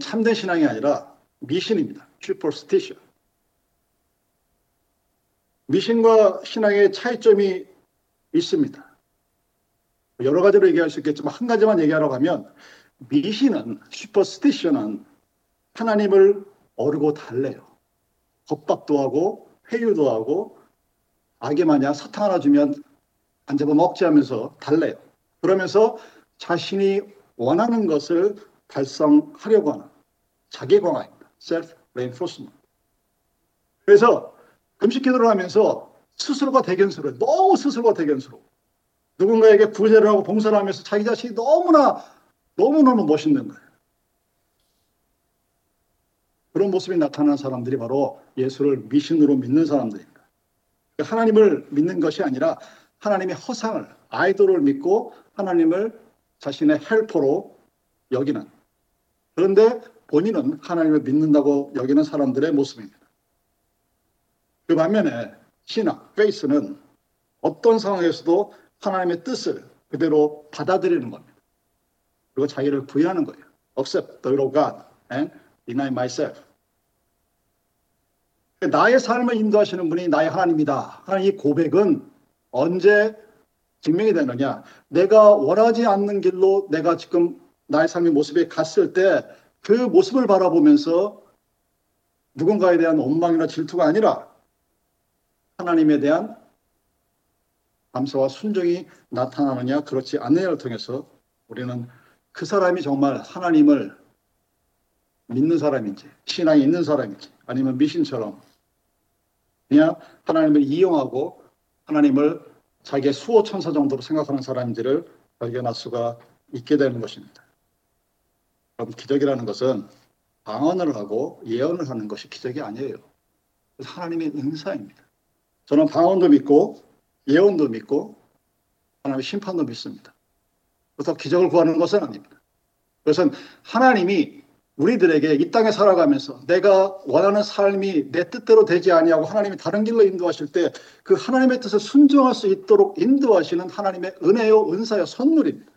참된 0.00 0.34
신앙이 0.34 0.66
아니라 0.66 1.16
미신입니다. 1.38 2.08
슈퍼스티션. 2.20 2.98
미신과 5.66 6.42
신앙의 6.44 6.92
차이점이 6.92 7.64
있습니다. 8.32 8.96
여러 10.20 10.42
가지로 10.42 10.66
얘기할 10.66 10.90
수 10.90 10.98
있겠지만 10.98 11.32
한 11.32 11.46
가지만 11.46 11.78
얘기하러 11.78 12.08
가면 12.08 12.52
미신은 12.98 13.80
슈퍼스티션은 13.90 15.04
하나님을 15.74 16.44
어르고 16.76 17.14
달래요. 17.14 17.66
겁밥도 18.48 18.98
하고 19.00 19.48
회유도 19.72 20.10
하고 20.10 20.58
악에 21.38 21.64
마냥 21.64 21.92
사탕 21.92 22.24
하나 22.24 22.38
주면 22.38 22.74
안 23.46 23.56
잡아 23.56 23.74
먹지 23.74 24.04
하면서 24.04 24.56
달래요. 24.60 24.94
그러면서 25.40 25.98
자신이 26.38 27.00
원하는 27.36 27.86
것을 27.86 28.36
달성하려고 28.68 29.72
하는 29.72 29.84
자기 30.50 30.80
광화입니다. 30.80 31.30
self 31.40 31.74
reinforcement. 31.94 32.56
그래서 33.84 34.34
금식 34.78 35.02
기도를 35.02 35.28
하면서 35.28 35.94
스스로가 36.16 36.62
대견스러워요. 36.62 37.18
너무 37.18 37.56
스스로가 37.56 37.94
대견스러워. 37.94 38.42
누군가에게 39.18 39.66
구제를 39.66 40.08
하고 40.08 40.22
봉사를 40.22 40.56
하면서 40.56 40.82
자기 40.82 41.04
자신이 41.04 41.34
너무나 41.34 42.02
너무너무 42.56 43.04
멋있는 43.04 43.48
거예요. 43.48 43.66
그런 46.52 46.70
모습이 46.70 46.96
나타나는 46.96 47.36
사람들이 47.36 47.76
바로 47.76 48.20
예수를 48.36 48.78
미신으로 48.88 49.36
믿는 49.36 49.66
사람들입니다. 49.66 50.22
하나님을 51.00 51.66
믿는 51.70 52.00
것이 52.00 52.22
아니라 52.22 52.58
하나님의 52.98 53.36
허상을, 53.36 53.86
아이돌을 54.08 54.62
믿고 54.62 55.12
하나님을 55.34 56.00
자신의 56.38 56.80
헬퍼로 56.90 57.58
여기는. 58.12 58.48
그런데 59.34 59.82
본인은 60.06 60.60
하나님을 60.62 61.00
믿는다고 61.00 61.72
여기는 61.76 62.02
사람들의 62.04 62.52
모습입니다. 62.52 62.98
그 64.66 64.74
반면에 64.74 65.34
신학, 65.64 66.14
페이스는 66.14 66.78
어떤 67.42 67.78
상황에서도 67.78 68.52
하나님의 68.80 69.24
뜻을 69.24 69.68
그대로 69.90 70.48
받아들이는 70.52 71.10
겁니다. 71.10 71.35
그리고 72.36 72.46
자기를 72.46 72.86
부인하는 72.86 73.24
거예요. 73.24 73.42
Accept 73.78 74.20
the 74.20 74.36
will 74.36 74.46
of 74.46 74.52
God 74.52 74.84
and 75.10 75.32
deny 75.64 75.88
myself. 75.88 76.40
나의 78.60 79.00
삶을 79.00 79.34
인도하시는 79.34 79.88
분이 79.88 80.08
나의 80.08 80.30
하나님이다. 80.30 81.02
하는 81.04 81.22
이 81.24 81.32
고백은 81.32 82.06
언제 82.50 83.16
증명이 83.80 84.12
되느냐? 84.12 84.62
내가 84.88 85.30
원하지 85.30 85.86
않는 85.86 86.20
길로 86.20 86.68
내가 86.70 86.96
지금 86.96 87.40
나의 87.66 87.88
삶의 87.88 88.12
모습에 88.12 88.48
갔을 88.48 88.92
때 88.92 89.22
그 89.66 89.72
모습을 89.72 90.28
바라보면서 90.28 91.24
누군가에 92.34 92.78
대한 92.78 92.98
원망이나 92.98 93.48
질투가 93.48 93.84
아니라 93.84 94.32
하나님에 95.58 95.98
대한 95.98 96.36
감사와 97.92 98.28
순종이 98.28 98.86
나타나느냐 99.08 99.80
그렇지 99.80 100.18
않느냐를 100.18 100.56
통해서 100.58 101.10
우리는 101.48 101.88
그 102.36 102.44
사람이 102.44 102.82
정말 102.82 103.16
하나님을 103.16 103.96
믿는 105.28 105.56
사람인지 105.56 106.06
신앙이 106.26 106.62
있는 106.62 106.84
사람인지 106.84 107.30
아니면 107.46 107.78
미신처럼 107.78 108.38
그냥 109.70 109.94
하나님을 110.24 110.60
이용하고 110.60 111.42
하나님을 111.86 112.44
자기의 112.82 113.14
수호 113.14 113.42
천사 113.42 113.72
정도로 113.72 114.02
생각하는 114.02 114.42
사람인지를 114.42 115.06
발견할 115.38 115.74
수가 115.74 116.18
있게 116.52 116.76
되는 116.76 117.00
것입니다. 117.00 117.42
그럼 118.76 118.90
기적이라는 118.90 119.46
것은 119.46 119.88
방언을 120.44 120.94
하고 120.94 121.40
예언을 121.46 121.88
하는 121.88 122.06
것이 122.06 122.28
기적이 122.28 122.60
아니에요. 122.60 122.96
하나님의 123.82 124.32
은사입니다. 124.36 125.02
저는 125.64 125.86
방언도 125.86 126.28
믿고 126.28 126.82
예언도 127.28 127.68
믿고 127.68 128.14
하나님의 129.04 129.22
심판도 129.22 129.64
믿습니다. 129.64 130.15
그래서 130.96 131.14
기적을 131.14 131.48
구하는 131.48 131.78
것은 131.78 132.02
아닙니다. 132.02 132.40
그것은 133.04 133.30
하나님이 133.62 134.42
우리들에게 134.76 135.34
이 135.34 135.50
땅에 135.50 135.70
살아가면서 135.70 136.40
내가 136.46 136.98
원하는 137.06 137.42
삶이 137.42 138.10
내 138.12 138.28
뜻대로 138.28 138.64
되지 138.64 138.92
아니하고 138.92 139.24
하나님이 139.24 139.56
다른 139.56 139.84
길로 139.84 140.02
인도하실 140.02 140.48
때 140.48 140.70
그 141.02 141.14
하나님의 141.14 141.60
뜻을 141.60 141.78
순종할 141.78 142.34
수 142.34 142.48
있도록 142.48 143.00
인도하시는 143.00 143.70
하나님의 143.70 144.16
은혜요 144.24 144.72
은사요 144.72 145.06
선물입니다. 145.06 145.70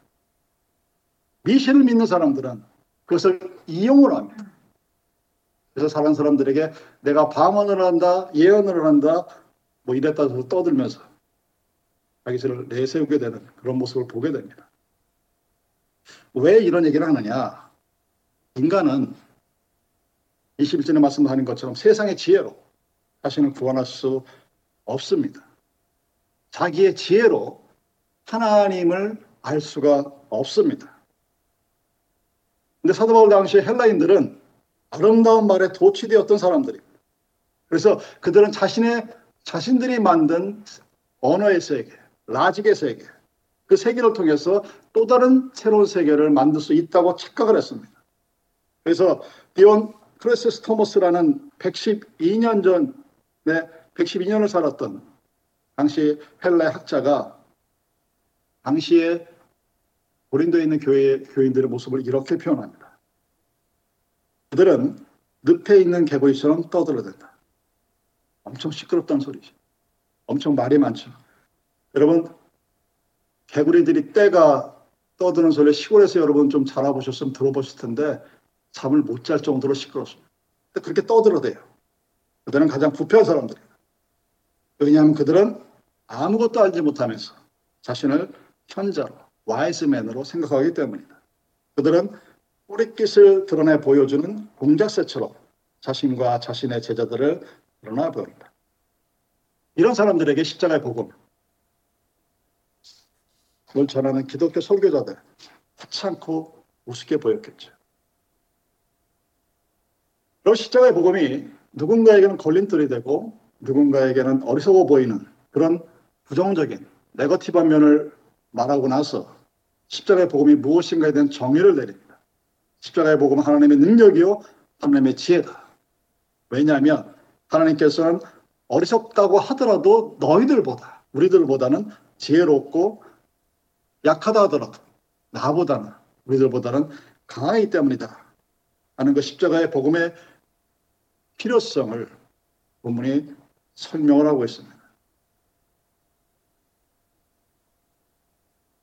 미신을 1.43 1.83
믿는 1.83 2.07
사람들은 2.07 2.63
그것을 3.05 3.39
이용을 3.67 4.13
합니다. 4.13 4.51
그래서 5.73 5.87
사는 5.87 6.13
사람들에게 6.13 6.71
내가 7.01 7.29
방언을 7.29 7.81
한다, 7.81 8.29
예언을 8.33 8.85
한다, 8.85 9.27
뭐 9.83 9.95
이랬다 9.95 10.27
떠들면서 10.49 10.99
자기를 12.25 12.67
내세우게 12.67 13.19
되는 13.19 13.45
그런 13.57 13.77
모습을 13.77 14.07
보게 14.07 14.31
됩니다. 14.31 14.68
왜 16.33 16.59
이런 16.59 16.85
얘기를 16.85 17.05
하느냐? 17.07 17.69
인간은 18.55 19.13
21절에 20.59 20.99
말씀하는 20.99 21.45
것처럼 21.45 21.75
세상의 21.75 22.17
지혜로 22.17 22.55
자신을 23.23 23.53
구원할 23.53 23.85
수 23.85 24.23
없습니다. 24.85 25.45
자기의 26.51 26.95
지혜로 26.95 27.63
하나님을 28.25 29.17
알 29.41 29.61
수가 29.61 30.03
없습니다. 30.29 30.99
근데 32.81 32.93
사도 32.93 33.13
바울 33.13 33.29
당시에 33.29 33.61
헬라인들은 33.61 34.39
아름다운 34.91 35.47
말에 35.47 35.71
도취되었던 35.71 36.37
사람들입니다. 36.37 36.99
그래서 37.67 37.99
그들은 38.21 38.51
자신의 38.51 39.07
자신들이 39.43 39.99
만든 39.99 40.63
언어의 41.21 41.61
세계, 41.61 41.91
라직의 42.27 42.75
세계, 42.75 43.05
그 43.65 43.75
세계를 43.75 44.13
통해서 44.13 44.63
또 44.99 45.07
다른 45.07 45.49
새로운 45.53 45.85
세계를 45.85 46.29
만들 46.29 46.59
수 46.59 46.73
있다고 46.73 47.15
착각을 47.15 47.55
했습니다. 47.55 47.89
그래서 48.83 49.21
디온 49.53 49.93
크레스스 50.17 50.61
토머스라는 50.61 51.51
112년 51.57 52.61
전에 52.61 53.69
112년을 53.93 54.49
살았던 54.49 55.01
당시 55.77 56.19
헬레 56.43 56.65
학자가 56.65 57.41
당시에 58.63 59.25
고린도에 60.31 60.63
있는 60.63 60.79
교회 60.81 61.19
교인들의 61.19 61.69
모습을 61.69 62.05
이렇게 62.05 62.35
표현합니다. 62.35 62.99
그들은 64.49 64.97
늪에 65.43 65.77
있는 65.79 66.03
개구리처럼 66.03 66.69
떠들어댄다. 66.69 67.37
엄청 68.43 68.71
시끄럽다는 68.71 69.21
소리죠. 69.21 69.53
엄청 70.25 70.55
말이 70.55 70.77
많죠. 70.77 71.09
여러분, 71.95 72.27
개구리들이 73.47 74.11
때가 74.11 74.75
떠드는 75.19 75.51
소리 75.51 75.73
시골에서 75.73 76.19
여러분 76.19 76.49
좀 76.49 76.65
자라보셨으면 76.65 77.33
들어보실 77.33 77.79
텐데 77.79 78.21
잠을 78.71 79.01
못 79.01 79.23
잘 79.23 79.41
정도로 79.41 79.73
시끄럽습니다. 79.73 80.29
그렇게 80.81 81.05
떠들어대요. 81.05 81.55
그들은 82.45 82.67
가장 82.67 82.93
부패한 82.93 83.25
사람들이에요. 83.25 83.67
왜냐하면 84.79 85.13
그들은 85.13 85.61
아무것도 86.07 86.61
알지 86.61 86.81
못하면서 86.81 87.35
자신을 87.81 88.31
현자로, 88.69 89.13
와이즈맨으로 89.45 90.23
생각하기 90.23 90.73
때문이다. 90.73 91.21
그들은 91.75 92.11
뿌리깃을 92.67 93.45
드러내 93.45 93.81
보여주는 93.81 94.47
공작새처럼 94.55 95.33
자신과 95.81 96.39
자신의 96.39 96.81
제자들을 96.81 97.41
드러나 97.81 98.11
보인다. 98.11 98.51
이런 99.75 99.93
사람들에게 99.93 100.43
십자가의 100.43 100.81
복음, 100.81 101.09
그걸 103.69 103.87
전하는 103.87 104.25
기독교 104.27 104.61
설교자들 104.61 105.15
하찮고 105.77 106.63
우습게 106.85 107.17
보였겠죠. 107.17 107.71
그리고 110.43 110.55
십자가의 110.55 110.93
복음이 110.93 111.47
누군가에게는 111.73 112.37
걸림돌이 112.37 112.87
되고 112.87 113.39
누군가에게는 113.59 114.43
어리석어 114.43 114.85
보이는 114.85 115.25
그런 115.51 115.83
부정적인 116.23 116.85
네거티브한 117.13 117.67
면을 117.67 118.11
말하고 118.51 118.87
나서 118.87 119.35
십자가의 119.87 120.29
복음이 120.29 120.55
무엇인가에 120.55 121.11
대한 121.11 121.29
정의를 121.29 121.75
내립니다. 121.75 122.19
십자가의 122.79 123.19
복음은 123.19 123.43
하나님의 123.43 123.77
능력이요 123.77 124.41
하나님의 124.79 125.15
지혜다. 125.15 125.63
왜냐하면 126.49 127.13
하나님께서는 127.47 128.19
어리석다고 128.67 129.39
하더라도 129.39 130.17
너희들보다 130.19 131.03
우리들보다는 131.11 131.89
지혜롭고 132.17 133.03
약하다 134.05 134.43
하더라도 134.43 134.79
나보다는 135.31 135.91
우리들보다는 136.25 136.89
강하기 137.27 137.69
때문이다 137.69 138.25
하는 138.97 139.13
그 139.13 139.21
십자가의 139.21 139.71
복음의 139.71 140.15
필요성을 141.37 142.09
본문이 142.81 143.35
설명을 143.75 144.27
하고 144.27 144.43
있습니다. 144.43 144.77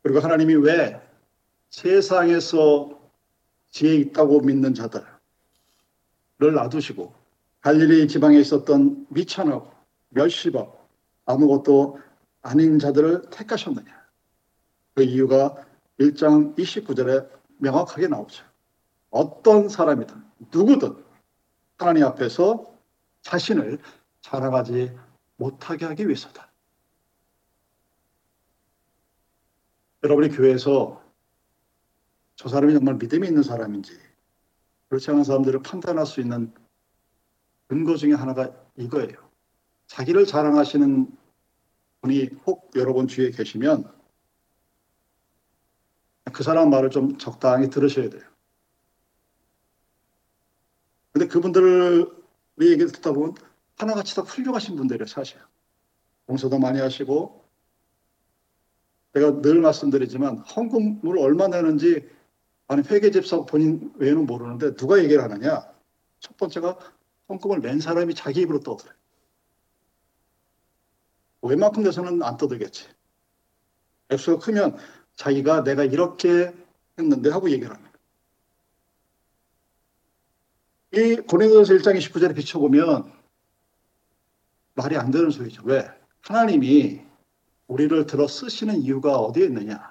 그리고 0.02 0.20
하나님이 0.20 0.54
왜 0.54 1.00
세상에서 1.70 2.96
지혜 3.70 3.96
있다고 3.96 4.40
믿는 4.40 4.72
자들을 4.72 5.04
놔두시고 6.38 7.12
갈릴리 7.60 8.06
지방에 8.08 8.38
있었던 8.38 9.06
미천하고 9.10 9.70
멸시하고 10.10 10.78
아무것도 11.26 11.98
아닌 12.42 12.78
자들을 12.78 13.30
택하셨느냐. 13.30 14.05
그 14.96 15.02
이유가 15.02 15.54
1장 16.00 16.56
29절에 16.56 17.28
명확하게 17.58 18.08
나오죠. 18.08 18.44
어떤 19.10 19.68
사람이든 19.68 20.24
누구든 20.50 21.04
하나님 21.76 22.04
앞에서 22.04 22.74
자신을 23.20 23.78
자랑하지 24.22 24.96
못하게 25.36 25.84
하기 25.84 26.06
위해서다. 26.06 26.50
여러분이 30.02 30.30
교회에서 30.30 31.02
저 32.36 32.48
사람이 32.48 32.72
정말 32.72 32.94
믿음이 32.94 33.28
있는 33.28 33.42
사람인지 33.42 33.98
그렇지 34.88 35.10
않은 35.10 35.24
사람들을 35.24 35.60
판단할 35.60 36.06
수 36.06 36.22
있는 36.22 36.54
근거 37.66 37.96
중에 37.96 38.14
하나가 38.14 38.50
이거예요. 38.76 39.28
자기를 39.88 40.24
자랑하시는 40.24 41.14
분이 42.00 42.30
혹 42.46 42.70
여러분 42.76 43.08
주위에 43.08 43.30
계시면 43.30 43.95
그 46.32 46.42
사람 46.42 46.70
말을 46.70 46.90
좀 46.90 47.18
적당히 47.18 47.70
들으셔야 47.70 48.10
돼요. 48.10 48.22
근데 51.12 51.28
그분들의 51.28 52.06
얘기를 52.60 52.92
듣다 52.92 53.12
보면 53.12 53.34
하나같이 53.78 54.14
다 54.14 54.22
훌륭하신 54.22 54.76
분들이에요, 54.76 55.06
사실. 55.06 55.38
봉사도 56.26 56.58
많이 56.58 56.80
하시고, 56.80 57.44
제가 59.14 59.40
늘 59.40 59.60
말씀드리지만, 59.60 60.38
헌금을 60.38 61.18
얼마 61.18 61.48
내는지, 61.48 62.08
아니, 62.66 62.82
회계집사 62.82 63.44
본인 63.44 63.92
외에는 63.96 64.26
모르는데, 64.26 64.74
누가 64.74 64.98
얘기를 64.98 65.22
하느냐? 65.22 65.62
첫 66.20 66.36
번째가 66.36 66.78
헌금을 67.28 67.60
낸 67.60 67.80
사람이 67.80 68.14
자기 68.14 68.42
입으로 68.42 68.60
떠들어요. 68.60 68.94
웬만큼 71.42 71.82
돼서는 71.82 72.22
안 72.22 72.36
떠들겠지. 72.36 72.88
액수가 74.10 74.44
크면 74.44 74.76
자기가 75.16 75.64
내가 75.64 75.84
이렇게 75.84 76.54
했는데 76.98 77.30
하고 77.30 77.50
얘기를 77.50 77.74
합니다. 77.74 77.92
이 80.92 81.16
고린도전서 81.16 81.74
1장 81.74 81.98
29절에 81.98 82.34
비춰보면 82.34 83.12
말이 84.74 84.96
안 84.96 85.10
되는 85.10 85.30
소리죠. 85.30 85.62
왜? 85.64 85.88
하나님이 86.20 87.00
우리를 87.66 88.06
들어 88.06 88.28
쓰시는 88.28 88.76
이유가 88.76 89.16
어디에 89.16 89.46
있느냐? 89.46 89.90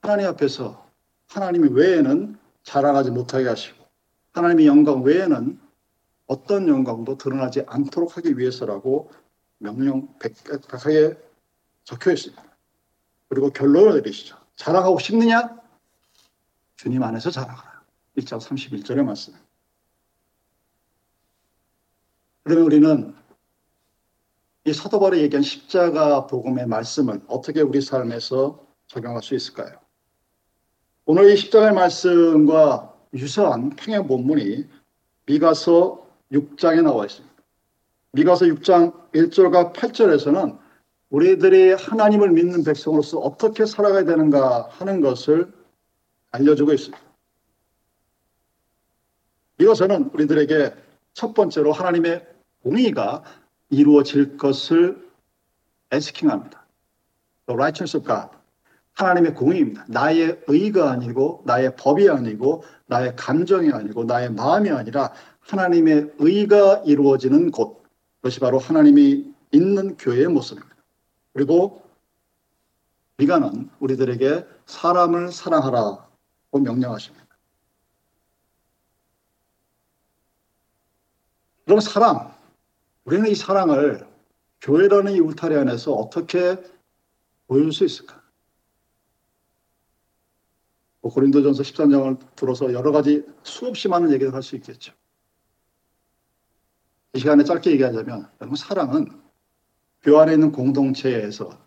하나님 0.00 0.26
앞에서 0.28 0.88
하나님이 1.28 1.68
외에는 1.70 2.38
자랑하지 2.62 3.10
못하게 3.10 3.48
하시고 3.48 3.84
하나님의 4.32 4.66
영광 4.66 5.02
외에는 5.02 5.60
어떤 6.26 6.68
영광도 6.68 7.18
드러나지 7.18 7.64
않도록 7.66 8.16
하기 8.16 8.38
위해서라고 8.38 9.10
명령 9.58 10.08
백하게 10.18 11.18
적혀 11.84 12.12
있습니다. 12.12 12.53
그리고 13.28 13.50
결론을 13.50 13.94
내리시죠. 13.94 14.36
자랑하고 14.56 14.98
싶느냐? 14.98 15.56
주님 16.76 17.02
안에서 17.02 17.30
자랑하라. 17.30 17.82
1장 18.18 18.40
31절의 18.40 19.02
말씀. 19.02 19.34
그러면 22.42 22.64
우리는 22.64 23.14
이 24.66 24.72
사도 24.72 25.00
바울이 25.00 25.20
얘기한 25.22 25.42
십자가 25.42 26.26
복음의 26.26 26.66
말씀을 26.66 27.22
어떻게 27.26 27.60
우리 27.60 27.80
삶에서 27.80 28.64
적용할 28.86 29.22
수 29.22 29.34
있을까요? 29.34 29.78
오늘 31.06 31.30
이 31.30 31.36
십자가의 31.36 31.74
말씀과 31.74 32.94
유사한 33.14 33.70
평행 33.70 34.06
본문이 34.06 34.66
미가서 35.26 36.06
6장에 36.32 36.82
나와 36.82 37.04
있습니다. 37.06 37.34
미가서 38.12 38.46
6장 38.46 39.12
1절과 39.12 39.72
8절에서는 39.74 40.58
우리들이 41.14 41.74
하나님을 41.74 42.30
믿는 42.30 42.64
백성으로서 42.64 43.18
어떻게 43.20 43.66
살아가야 43.66 44.04
되는가 44.04 44.66
하는 44.70 45.00
것을 45.00 45.52
알려주고 46.32 46.72
있습니다. 46.72 47.00
이것은 49.60 50.10
우리들에게 50.12 50.74
첫 51.12 51.32
번째로 51.32 51.70
하나님의 51.70 52.26
공의가 52.64 53.22
이루어질 53.70 54.36
것을 54.36 55.08
에스킹합니다. 55.92 56.66
The 57.46 57.54
righteousness 57.54 57.96
of 57.96 58.04
God. 58.04 58.36
하나님의 58.94 59.34
공의입니다. 59.34 59.84
나의 59.86 60.42
의가 60.48 60.90
아니고 60.90 61.44
나의 61.46 61.76
법이 61.76 62.10
아니고 62.10 62.64
나의 62.86 63.14
감정이 63.14 63.70
아니고 63.70 64.02
나의 64.02 64.32
마음이 64.32 64.68
아니라 64.70 65.12
하나님의 65.38 66.14
의가 66.18 66.82
이루어지는 66.84 67.52
곳. 67.52 67.84
그것이 68.16 68.40
바로 68.40 68.58
하나님이 68.58 69.32
있는 69.52 69.96
교회의 69.96 70.26
모습입니다. 70.26 70.73
그리고 71.34 71.84
미가는 73.18 73.70
우리들에게 73.80 74.46
사람을 74.66 75.30
사랑하라고 75.30 76.00
명령하십니다. 76.52 77.24
그럼 81.64 81.80
사랑, 81.80 82.34
우리는 83.04 83.28
이 83.30 83.34
사랑을 83.34 84.06
교회라는 84.60 85.12
이 85.12 85.20
울타리 85.20 85.56
안에서 85.56 85.92
어떻게 85.92 86.62
보여줄 87.46 87.72
수 87.72 87.84
있을까? 87.84 88.22
뭐 91.00 91.12
고린도전서 91.12 91.62
13장을 91.62 92.34
들어서 92.34 92.72
여러 92.72 92.90
가지 92.92 93.26
수없이 93.42 93.88
많은 93.88 94.10
얘기를 94.12 94.32
할 94.32 94.42
수 94.42 94.56
있겠죠. 94.56 94.94
이 97.12 97.18
시간에 97.18 97.44
짧게 97.44 97.70
얘기하자면 97.72 98.30
여러분 98.40 98.56
사랑은 98.56 99.23
교 100.04 100.20
안에 100.20 100.34
있는 100.34 100.52
공동체에서 100.52 101.58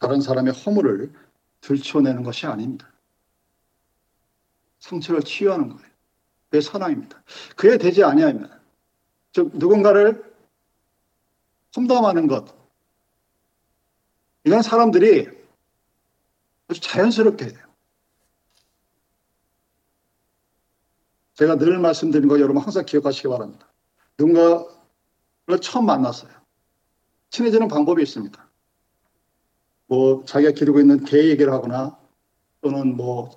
다른 0.00 0.20
사람의 0.20 0.52
허물을 0.52 1.12
들춰내는 1.60 2.24
것이 2.24 2.44
아닙니다. 2.46 2.92
상처를 4.80 5.22
치유하는 5.22 5.68
거예요. 5.68 5.88
그게 6.50 6.60
사랑입니다. 6.60 7.22
그에 7.56 7.78
되지 7.78 8.02
아니하면 8.02 8.50
즉 9.32 9.50
누군가를 9.54 10.34
험담하는 11.76 12.26
것 12.26 12.54
이런 14.42 14.60
사람들이 14.60 15.28
아주 16.68 16.80
자연스럽게 16.80 17.46
해요. 17.46 17.64
제가 21.34 21.56
늘 21.56 21.78
말씀드린 21.78 22.28
거 22.28 22.40
여러분 22.40 22.60
항상 22.62 22.84
기억하시기 22.84 23.28
바랍니다. 23.28 23.72
누군가를 24.18 25.60
처음 25.60 25.86
만났어요. 25.86 26.43
친해지는 27.34 27.66
방법이 27.66 28.00
있습니다. 28.00 28.48
뭐 29.86 30.24
자기가 30.24 30.52
기르고 30.52 30.78
있는 30.78 31.04
개 31.04 31.30
얘기를 31.30 31.52
하거나 31.52 31.98
또는 32.60 32.96
뭐 32.96 33.30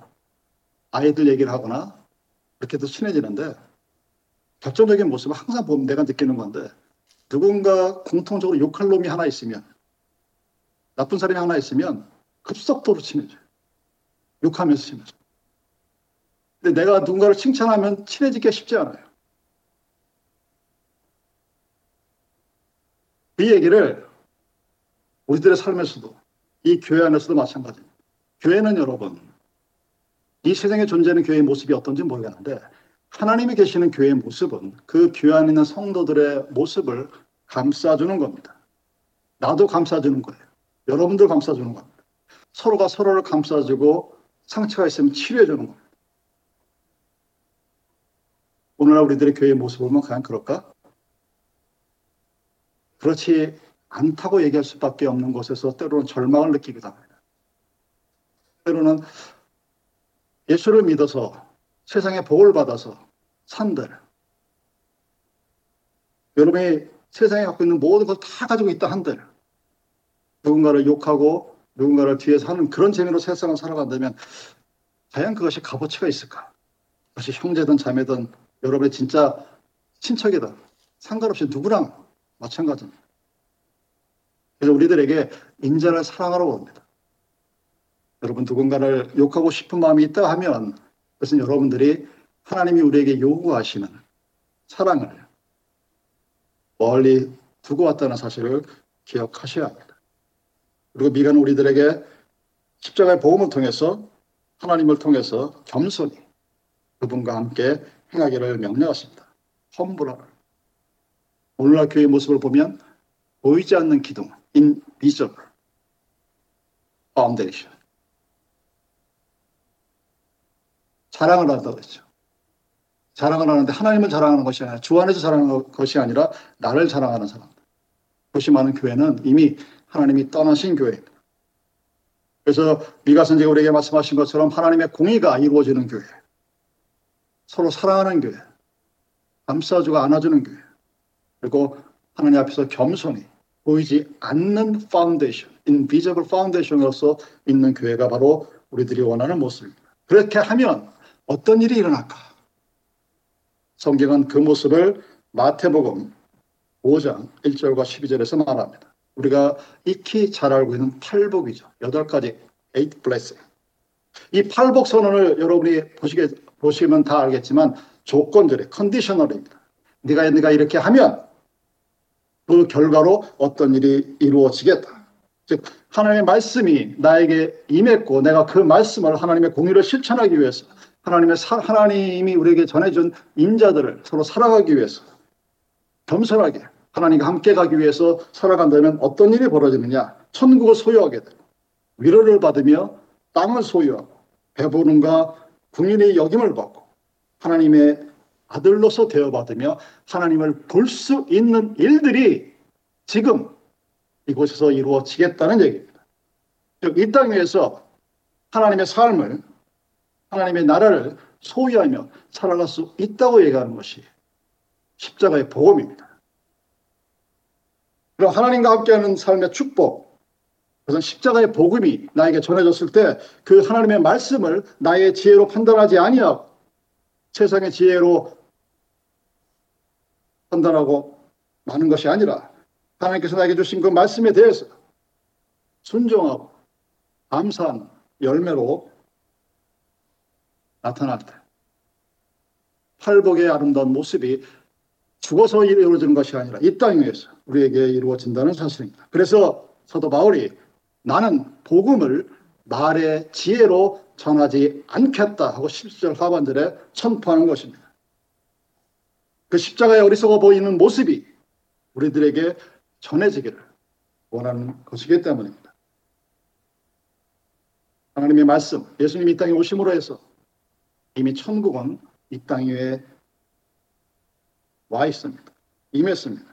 아이들 0.92 1.28
얘기를 1.28 1.52
하거나 1.52 2.06
이렇게 2.60 2.78
해서 2.78 2.86
친해지는데 2.86 3.56
결정적인 4.60 5.10
모습을 5.10 5.36
항상 5.36 5.66
보면 5.66 5.88
내가 5.88 6.04
느끼는 6.04 6.38
건데 6.38 6.70
누군가 7.28 8.04
공통적으로 8.04 8.60
욕할 8.60 8.88
놈이 8.88 9.08
하나 9.08 9.26
있으면 9.26 9.66
나쁜 10.96 11.18
사람이 11.18 11.40
하나 11.40 11.58
있으면 11.58 12.08
급속도로 12.44 13.02
친해져요. 13.02 13.40
욕하면서 14.44 14.82
친해져. 14.84 15.18
근데 16.62 16.82
내가 16.82 17.00
누군가를 17.00 17.36
칭찬하면 17.36 18.06
친해지기가 18.06 18.52
쉽지 18.52 18.78
않아요. 18.78 19.07
이 23.40 23.52
얘기를 23.52 24.08
우리들의 25.28 25.56
삶에서도 25.58 26.16
이 26.64 26.80
교회 26.80 27.06
안에서도 27.06 27.36
마찬가지입니다. 27.36 27.96
교회는 28.42 28.78
여러분 28.78 29.20
이 30.44 30.56
세상에 30.56 30.86
존재하는 30.86 31.24
교회의 31.24 31.44
모습이 31.44 31.74
어떤지 31.74 32.04
모르겠는데 32.04 32.60
하나님이 33.10 33.56
계시는 33.56 33.92
교회의 33.92 34.16
모습은 34.16 34.78
그 34.86 35.12
교회 35.14 35.34
안에 35.34 35.50
있는 35.50 35.64
성도들의 35.64 36.48
모습을 36.52 37.10
감싸주는 37.46 38.18
겁니다. 38.18 38.56
나도 39.38 39.68
감싸주는 39.68 40.22
거예요. 40.22 40.42
여러분들 40.88 41.28
감싸주는 41.28 41.74
겁니다. 41.74 42.04
서로가 42.54 42.88
서로를 42.88 43.22
감싸주고 43.22 44.16
상처가 44.46 44.88
있으면 44.88 45.14
치료해주는 45.14 45.58
겁니다. 45.58 45.88
오늘날 48.78 49.04
우리들의 49.04 49.34
교회의 49.34 49.56
모습을 49.56 49.88
보면 49.88 50.02
과연 50.02 50.24
그럴까? 50.24 50.72
그렇지 53.00 53.58
않다고 53.90 54.44
얘기할 54.44 54.64
수밖에 54.64 55.06
없는 55.08 55.32
곳에서 55.34 55.76
때로는 55.78 56.06
절망을 56.06 56.52
느끼기도 56.52 56.88
합니다. 56.88 57.22
때로는 58.66 59.00
예수를 60.50 60.84
믿어서 60.84 61.46
세상에 61.86 62.22
복을 62.22 62.54
받아서 62.54 63.08
산들 63.46 63.98
여러분이 66.36 66.88
세상에 67.12 67.46
갖고 67.46 67.64
있는 67.64 67.80
모든 67.80 68.06
걸 68.06 68.18
다 68.20 68.46
가지고 68.48 68.70
있다 68.70 68.92
한들 68.92 69.26
누군가를 70.44 70.86
욕하고 70.86 71.58
누군가를 71.76 72.18
뒤에서 72.18 72.48
하는 72.48 72.70
그런 72.70 72.92
재미로 72.92 73.20
세상을 73.20 73.56
살아간다면 73.58 74.16
과연 75.14 75.34
그것이 75.36 75.62
값어치가 75.62 76.08
있을까? 76.08 76.52
그것이 77.14 77.32
형제든 77.32 77.78
자매든 77.78 78.32
여러분의 78.64 78.92
진짜 78.92 79.38
친척이든 80.00 80.56
상관없이 81.00 81.46
누구랑 81.46 82.07
마찬가지입니다. 82.38 83.02
그래서 84.60 84.74
우리들에게 84.74 85.30
인자를 85.64 86.04
사랑하라고 86.04 86.58
합니다. 86.58 86.86
여러분 88.24 88.46
누군가를 88.46 89.12
욕하고 89.18 89.52
싶은 89.52 89.80
마음이 89.80 90.04
있다 90.06 90.30
하면 90.32 90.78
그것은 91.14 91.40
여러분들이 91.40 92.08
하나님이 92.44 92.82
우리에게 92.82 93.20
요구하시는 93.20 93.88
사랑을 94.68 95.26
멀리 96.78 97.32
두고 97.62 97.84
왔다는 97.84 98.16
사실을 98.16 98.64
기억하셔야 99.06 99.66
합니다. 99.66 100.00
그리고 100.94 101.12
미가는 101.12 101.40
우리들에게 101.40 102.04
십자가의 102.80 103.20
복음을 103.20 103.50
통해서 103.50 104.10
하나님을 104.60 104.98
통해서 104.98 105.64
겸손히 105.66 106.18
그분과 107.00 107.36
함께 107.36 107.84
행하기를 108.14 108.58
명령하십니다. 108.58 109.28
험불하라. 109.78 110.37
오늘날 111.58 111.90
교회의 111.90 112.08
모습을 112.08 112.40
보면 112.40 112.80
보이지 113.42 113.76
않는 113.76 114.02
기둥, 114.02 114.32
invisible 114.56 115.48
foundation. 117.12 117.76
자랑을 121.10 121.50
한다고 121.50 121.78
했죠. 121.78 122.04
자랑을 123.16 123.50
하는데 123.50 123.72
하나님을 123.72 124.10
자랑하는 124.10 124.44
것이 124.44 124.64
아니라 124.64 124.80
주 124.80 125.02
안에서 125.02 125.20
자랑하는 125.20 125.72
것이 125.72 125.98
아니라 125.98 126.32
나를 126.58 126.88
자랑하는 126.88 127.26
사람. 127.26 127.50
그것이 128.28 128.52
많은 128.52 128.76
교회는 128.76 129.26
이미 129.26 129.58
하나님이 129.88 130.30
떠나신 130.30 130.76
교회입니다. 130.76 131.12
그래서 132.44 132.80
미가 133.06 133.26
선지가 133.26 133.50
우리에게 133.50 133.72
말씀하신 133.72 134.16
것처럼 134.16 134.50
하나님의 134.50 134.92
공의가 134.92 135.40
이루어지는 135.40 135.88
교회. 135.88 136.04
서로 137.48 137.72
사랑하는 137.72 138.22
교회. 138.22 138.36
감싸주고 139.48 139.98
안아주는 139.98 140.44
교회. 140.44 140.67
그리고 141.40 141.78
하나님 142.14 142.40
앞에서 142.40 142.68
겸손히 142.68 143.26
보이지 143.64 144.08
않는 144.20 144.88
foundation, 144.90 145.50
invisible 145.68 146.26
foundation으로서 146.26 147.18
있는 147.46 147.74
교회가 147.74 148.08
바로 148.08 148.48
우리들이 148.72 149.02
원하는 149.02 149.40
모습입니다. 149.40 149.82
그렇게 150.06 150.40
하면 150.40 150.90
어떤 151.26 151.62
일이 151.62 151.76
일어날까? 151.76 152.16
성경은 153.78 154.28
그 154.28 154.38
모습을 154.38 155.04
마태복음 155.32 156.14
5장 156.84 157.28
1절과 157.44 157.84
12절에서 157.84 158.44
말합니다. 158.46 158.94
우리가 159.16 159.58
익히 159.86 160.32
잘 160.32 160.54
알고 160.54 160.76
있는 160.76 161.00
팔복이죠. 161.00 161.68
여덟 161.82 162.08
가지 162.08 162.38
eight 162.76 163.02
blessing. 163.02 163.44
이 164.32 164.44
팔복 164.44 164.88
선언을 164.88 165.40
여러분이 165.40 165.96
보시게 165.96 166.30
보시면 166.60 167.04
다 167.04 167.20
알겠지만 167.20 167.76
조건절의 168.04 168.70
컨디셔널입니다. 168.70 169.60
네가 170.02 170.30
네가 170.32 170.52
이렇게 170.52 170.78
하면 170.78 171.27
그 172.48 172.68
결과로 172.68 173.24
어떤 173.38 173.76
일이 173.76 174.16
이루어지겠다. 174.20 174.88
즉 175.46 175.62
하나님의 175.90 176.24
말씀이 176.24 176.96
나에게 176.98 177.64
임했고 177.68 178.22
내가 178.22 178.46
그 178.46 178.60
말씀을 178.60 179.16
하나님의 179.16 179.54
공의를 179.54 179.84
실천하기 179.84 180.40
위해서 180.40 180.66
하나님의 181.02 181.38
사, 181.38 181.58
하나님이 181.58 182.36
우리에게 182.36 182.66
전해준 182.66 183.14
인자들을 183.36 184.02
서로 184.04 184.24
살아가기 184.24 184.76
위해서 184.76 185.04
겸손하게 186.06 186.64
하나님과 186.92 187.28
함께 187.28 187.54
가기 187.54 187.78
위해서 187.78 188.20
살아간다면 188.32 188.98
어떤 189.02 189.34
일이 189.34 189.48
벌어지느냐? 189.48 190.16
천국을 190.32 190.76
소유하게 190.76 191.20
되고 191.20 191.38
위로를 191.98 192.40
받으며 192.40 192.96
땅을 193.34 193.64
소유하고 193.64 194.10
배부름과 194.54 195.36
국민의 195.72 196.16
역임을 196.16 196.54
받고 196.56 196.84
하나님의 197.40 198.07
아들로서 198.48 199.08
되어받으며 199.08 199.80
하나님을 200.10 200.64
볼 200.68 200.88
수 200.88 201.26
있는 201.30 201.76
일들이 201.78 202.54
지금 203.06 203.50
이곳에서 204.26 204.72
이루어지겠다는 204.72 205.62
얘기입니다. 205.62 206.06
즉, 206.82 206.98
이땅 206.98 207.32
위에서 207.32 207.88
하나님의 208.52 208.86
삶을, 208.86 209.42
하나님의 210.30 210.66
나라를 210.66 211.18
소유하며 211.40 212.10
살아갈 212.32 212.68
수 212.68 212.94
있다고 212.98 213.46
얘기하는 213.46 213.76
것이 213.76 214.04
십자가의 214.98 215.50
복음입니다. 215.50 216.08
그럼 218.18 218.32
하나님과 218.36 218.72
함께하는 218.72 219.16
삶의 219.16 219.52
축복, 219.52 220.08
그것은 220.86 221.02
십자가의 221.02 221.52
복음이 221.52 222.08
나에게 222.14 222.40
전해졌을 222.42 222.92
때 222.92 223.18
그 223.44 223.60
하나님의 223.60 224.00
말씀을 224.00 224.64
나의 224.78 225.14
지혜로 225.14 225.48
판단하지 225.48 225.98
아니하고 226.00 226.48
세상의 227.34 227.72
지혜로 227.72 228.37
판단하고 230.50 231.18
많은 231.66 231.90
것이 231.90 232.08
아니라 232.08 232.52
하나님께서 233.00 233.36
나에게 233.38 233.56
주신 233.56 233.82
그 233.82 233.88
말씀에 233.88 234.32
대해서 234.32 234.66
순종하고 235.84 236.52
감사한 237.30 237.90
열매로 238.22 238.92
나타날 240.82 241.20
때 241.20 241.34
팔복의 243.00 243.50
아름다운 243.50 243.94
모습이 243.94 244.44
죽어서 245.20 245.66
이루어지는 245.66 246.14
것이 246.14 246.36
아니라 246.38 246.60
이 246.62 246.78
땅 246.78 247.02
위에서 247.02 247.30
우리에게 247.46 247.90
이루어진다는 247.90 248.54
사실입니다. 248.54 249.08
그래서 249.12 249.70
사도 249.86 250.10
바울이 250.10 250.52
나는 251.04 251.46
복음을 251.64 252.30
말의 252.64 253.30
지혜로 253.32 254.04
전하지 254.18 254.84
않겠다 254.88 255.50
하고 255.50 255.68
10절 255.68 256.18
하반절에 256.18 256.78
선포하는 256.94 257.48
것입니다. 257.48 257.87
그 259.50 259.58
십자가의 259.58 260.02
어리석어 260.02 260.40
보이는 260.40 260.78
모습이 260.78 261.26
우리들에게 261.94 262.56
전해지기를 263.00 263.58
원하는 264.30 264.84
것이기 264.86 265.22
때문입니다. 265.22 265.74
하나님의 268.16 268.46
말씀, 268.46 268.86
예수님이 269.00 269.34
이 269.34 269.38
땅에 269.38 269.52
오심으로 269.52 269.92
해서 269.94 270.20
이미 271.16 271.34
천국은 271.34 272.00
이 272.30 272.40
땅 272.40 272.68
위에 272.68 273.04
와 274.90 275.06
있습니다. 275.06 275.44
임했습니다. 275.94 276.46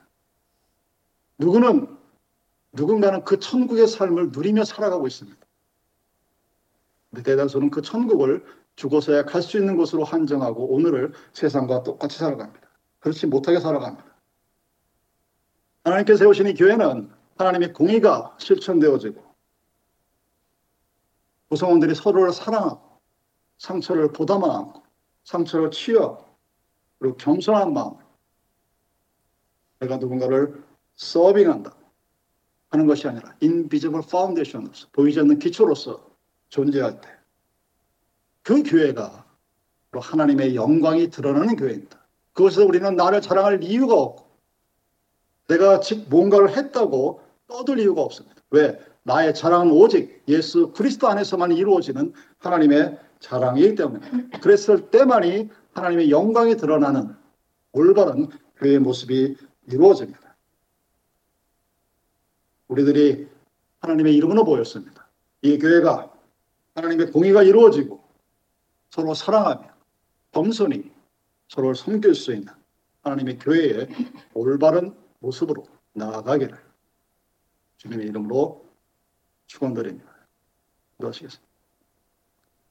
누구는 1.38 1.96
누군가는 2.72 3.24
그 3.24 3.38
천국의 3.38 3.88
삶을 3.88 4.30
누리며 4.30 4.64
살아가고 4.64 5.06
있습니다. 5.06 5.38
근데 7.10 7.22
대다수는 7.22 7.70
그 7.70 7.82
천국을 7.82 8.44
죽어서야 8.76 9.24
갈 9.24 9.42
수 9.42 9.58
있는 9.58 9.76
곳으로 9.76 10.04
한정하고 10.04 10.74
오늘을 10.74 11.12
세상과 11.32 11.82
똑같이 11.82 12.18
살아갑니다. 12.18 12.63
그렇지 13.04 13.26
못하게 13.26 13.60
살아갑니다. 13.60 14.02
하나님께서 15.84 16.20
세우신 16.20 16.46
이 16.46 16.54
교회는 16.54 17.12
하나님의 17.36 17.74
공의가 17.74 18.34
실천되어지고 18.40 19.22
구성원들이 21.50 21.94
서로를 21.94 22.32
사랑하고 22.32 23.00
상처를 23.58 24.12
보담아 24.12 24.56
안고 24.56 24.82
상처를 25.24 25.70
치유하고 25.70 26.24
그리고 26.98 27.16
겸손한 27.18 27.74
마음 27.74 27.98
내가 29.80 29.98
누군가를 29.98 30.64
서빙한다 30.96 31.76
하는 32.70 32.86
것이 32.86 33.06
아니라 33.06 33.36
인비지블 33.40 34.00
파운데이션으로서 34.10 34.88
보이지 34.92 35.20
않는 35.20 35.38
기초로서 35.38 36.10
존재할 36.48 37.00
때 37.02 37.14
그 38.44 38.62
교회가 38.62 39.24
하나님의 39.92 40.54
영광이 40.54 41.08
드러나는 41.08 41.56
교회입니다. 41.56 42.03
그것에서 42.34 42.66
우리는 42.66 42.94
나를 42.96 43.22
자랑할 43.22 43.62
이유가 43.62 43.94
없고 43.94 44.24
내가 45.48 45.80
즉 45.80 46.06
뭔가를 46.10 46.56
했다고 46.56 47.20
떠들 47.46 47.78
이유가 47.78 48.02
없습니다. 48.02 48.42
왜? 48.50 48.78
나의 49.04 49.34
자랑은 49.34 49.70
오직 49.70 50.22
예수 50.28 50.72
그리스도 50.72 51.08
안에서만 51.08 51.52
이루어지는 51.52 52.12
하나님의 52.38 52.98
자랑이기 53.20 53.74
때문에 53.74 54.28
그랬을 54.40 54.90
때만이 54.90 55.50
하나님의 55.74 56.10
영광이 56.10 56.56
드러나는 56.56 57.14
올바른 57.72 58.28
교회의 58.56 58.78
모습이 58.78 59.36
이루어집니다. 59.66 60.36
우리들이 62.68 63.28
하나님의 63.80 64.14
이름으로 64.16 64.44
보였습니다. 64.44 65.06
이 65.42 65.58
교회가 65.58 66.10
하나님의 66.74 67.12
공의가 67.12 67.42
이루어지고 67.42 68.02
서로 68.90 69.12
사랑하며 69.12 69.68
겸손히 70.32 70.93
서로를 71.48 71.74
섬길 71.74 72.14
수 72.14 72.32
있는 72.32 72.52
하나님의 73.02 73.38
교회의 73.38 73.88
올바른 74.34 74.94
모습으로 75.20 75.66
나아가기를 75.92 76.56
주님의 77.76 78.06
이름으로 78.08 78.66
축원드립니다. 79.46 80.10
기도하시겠습니다. 80.96 81.53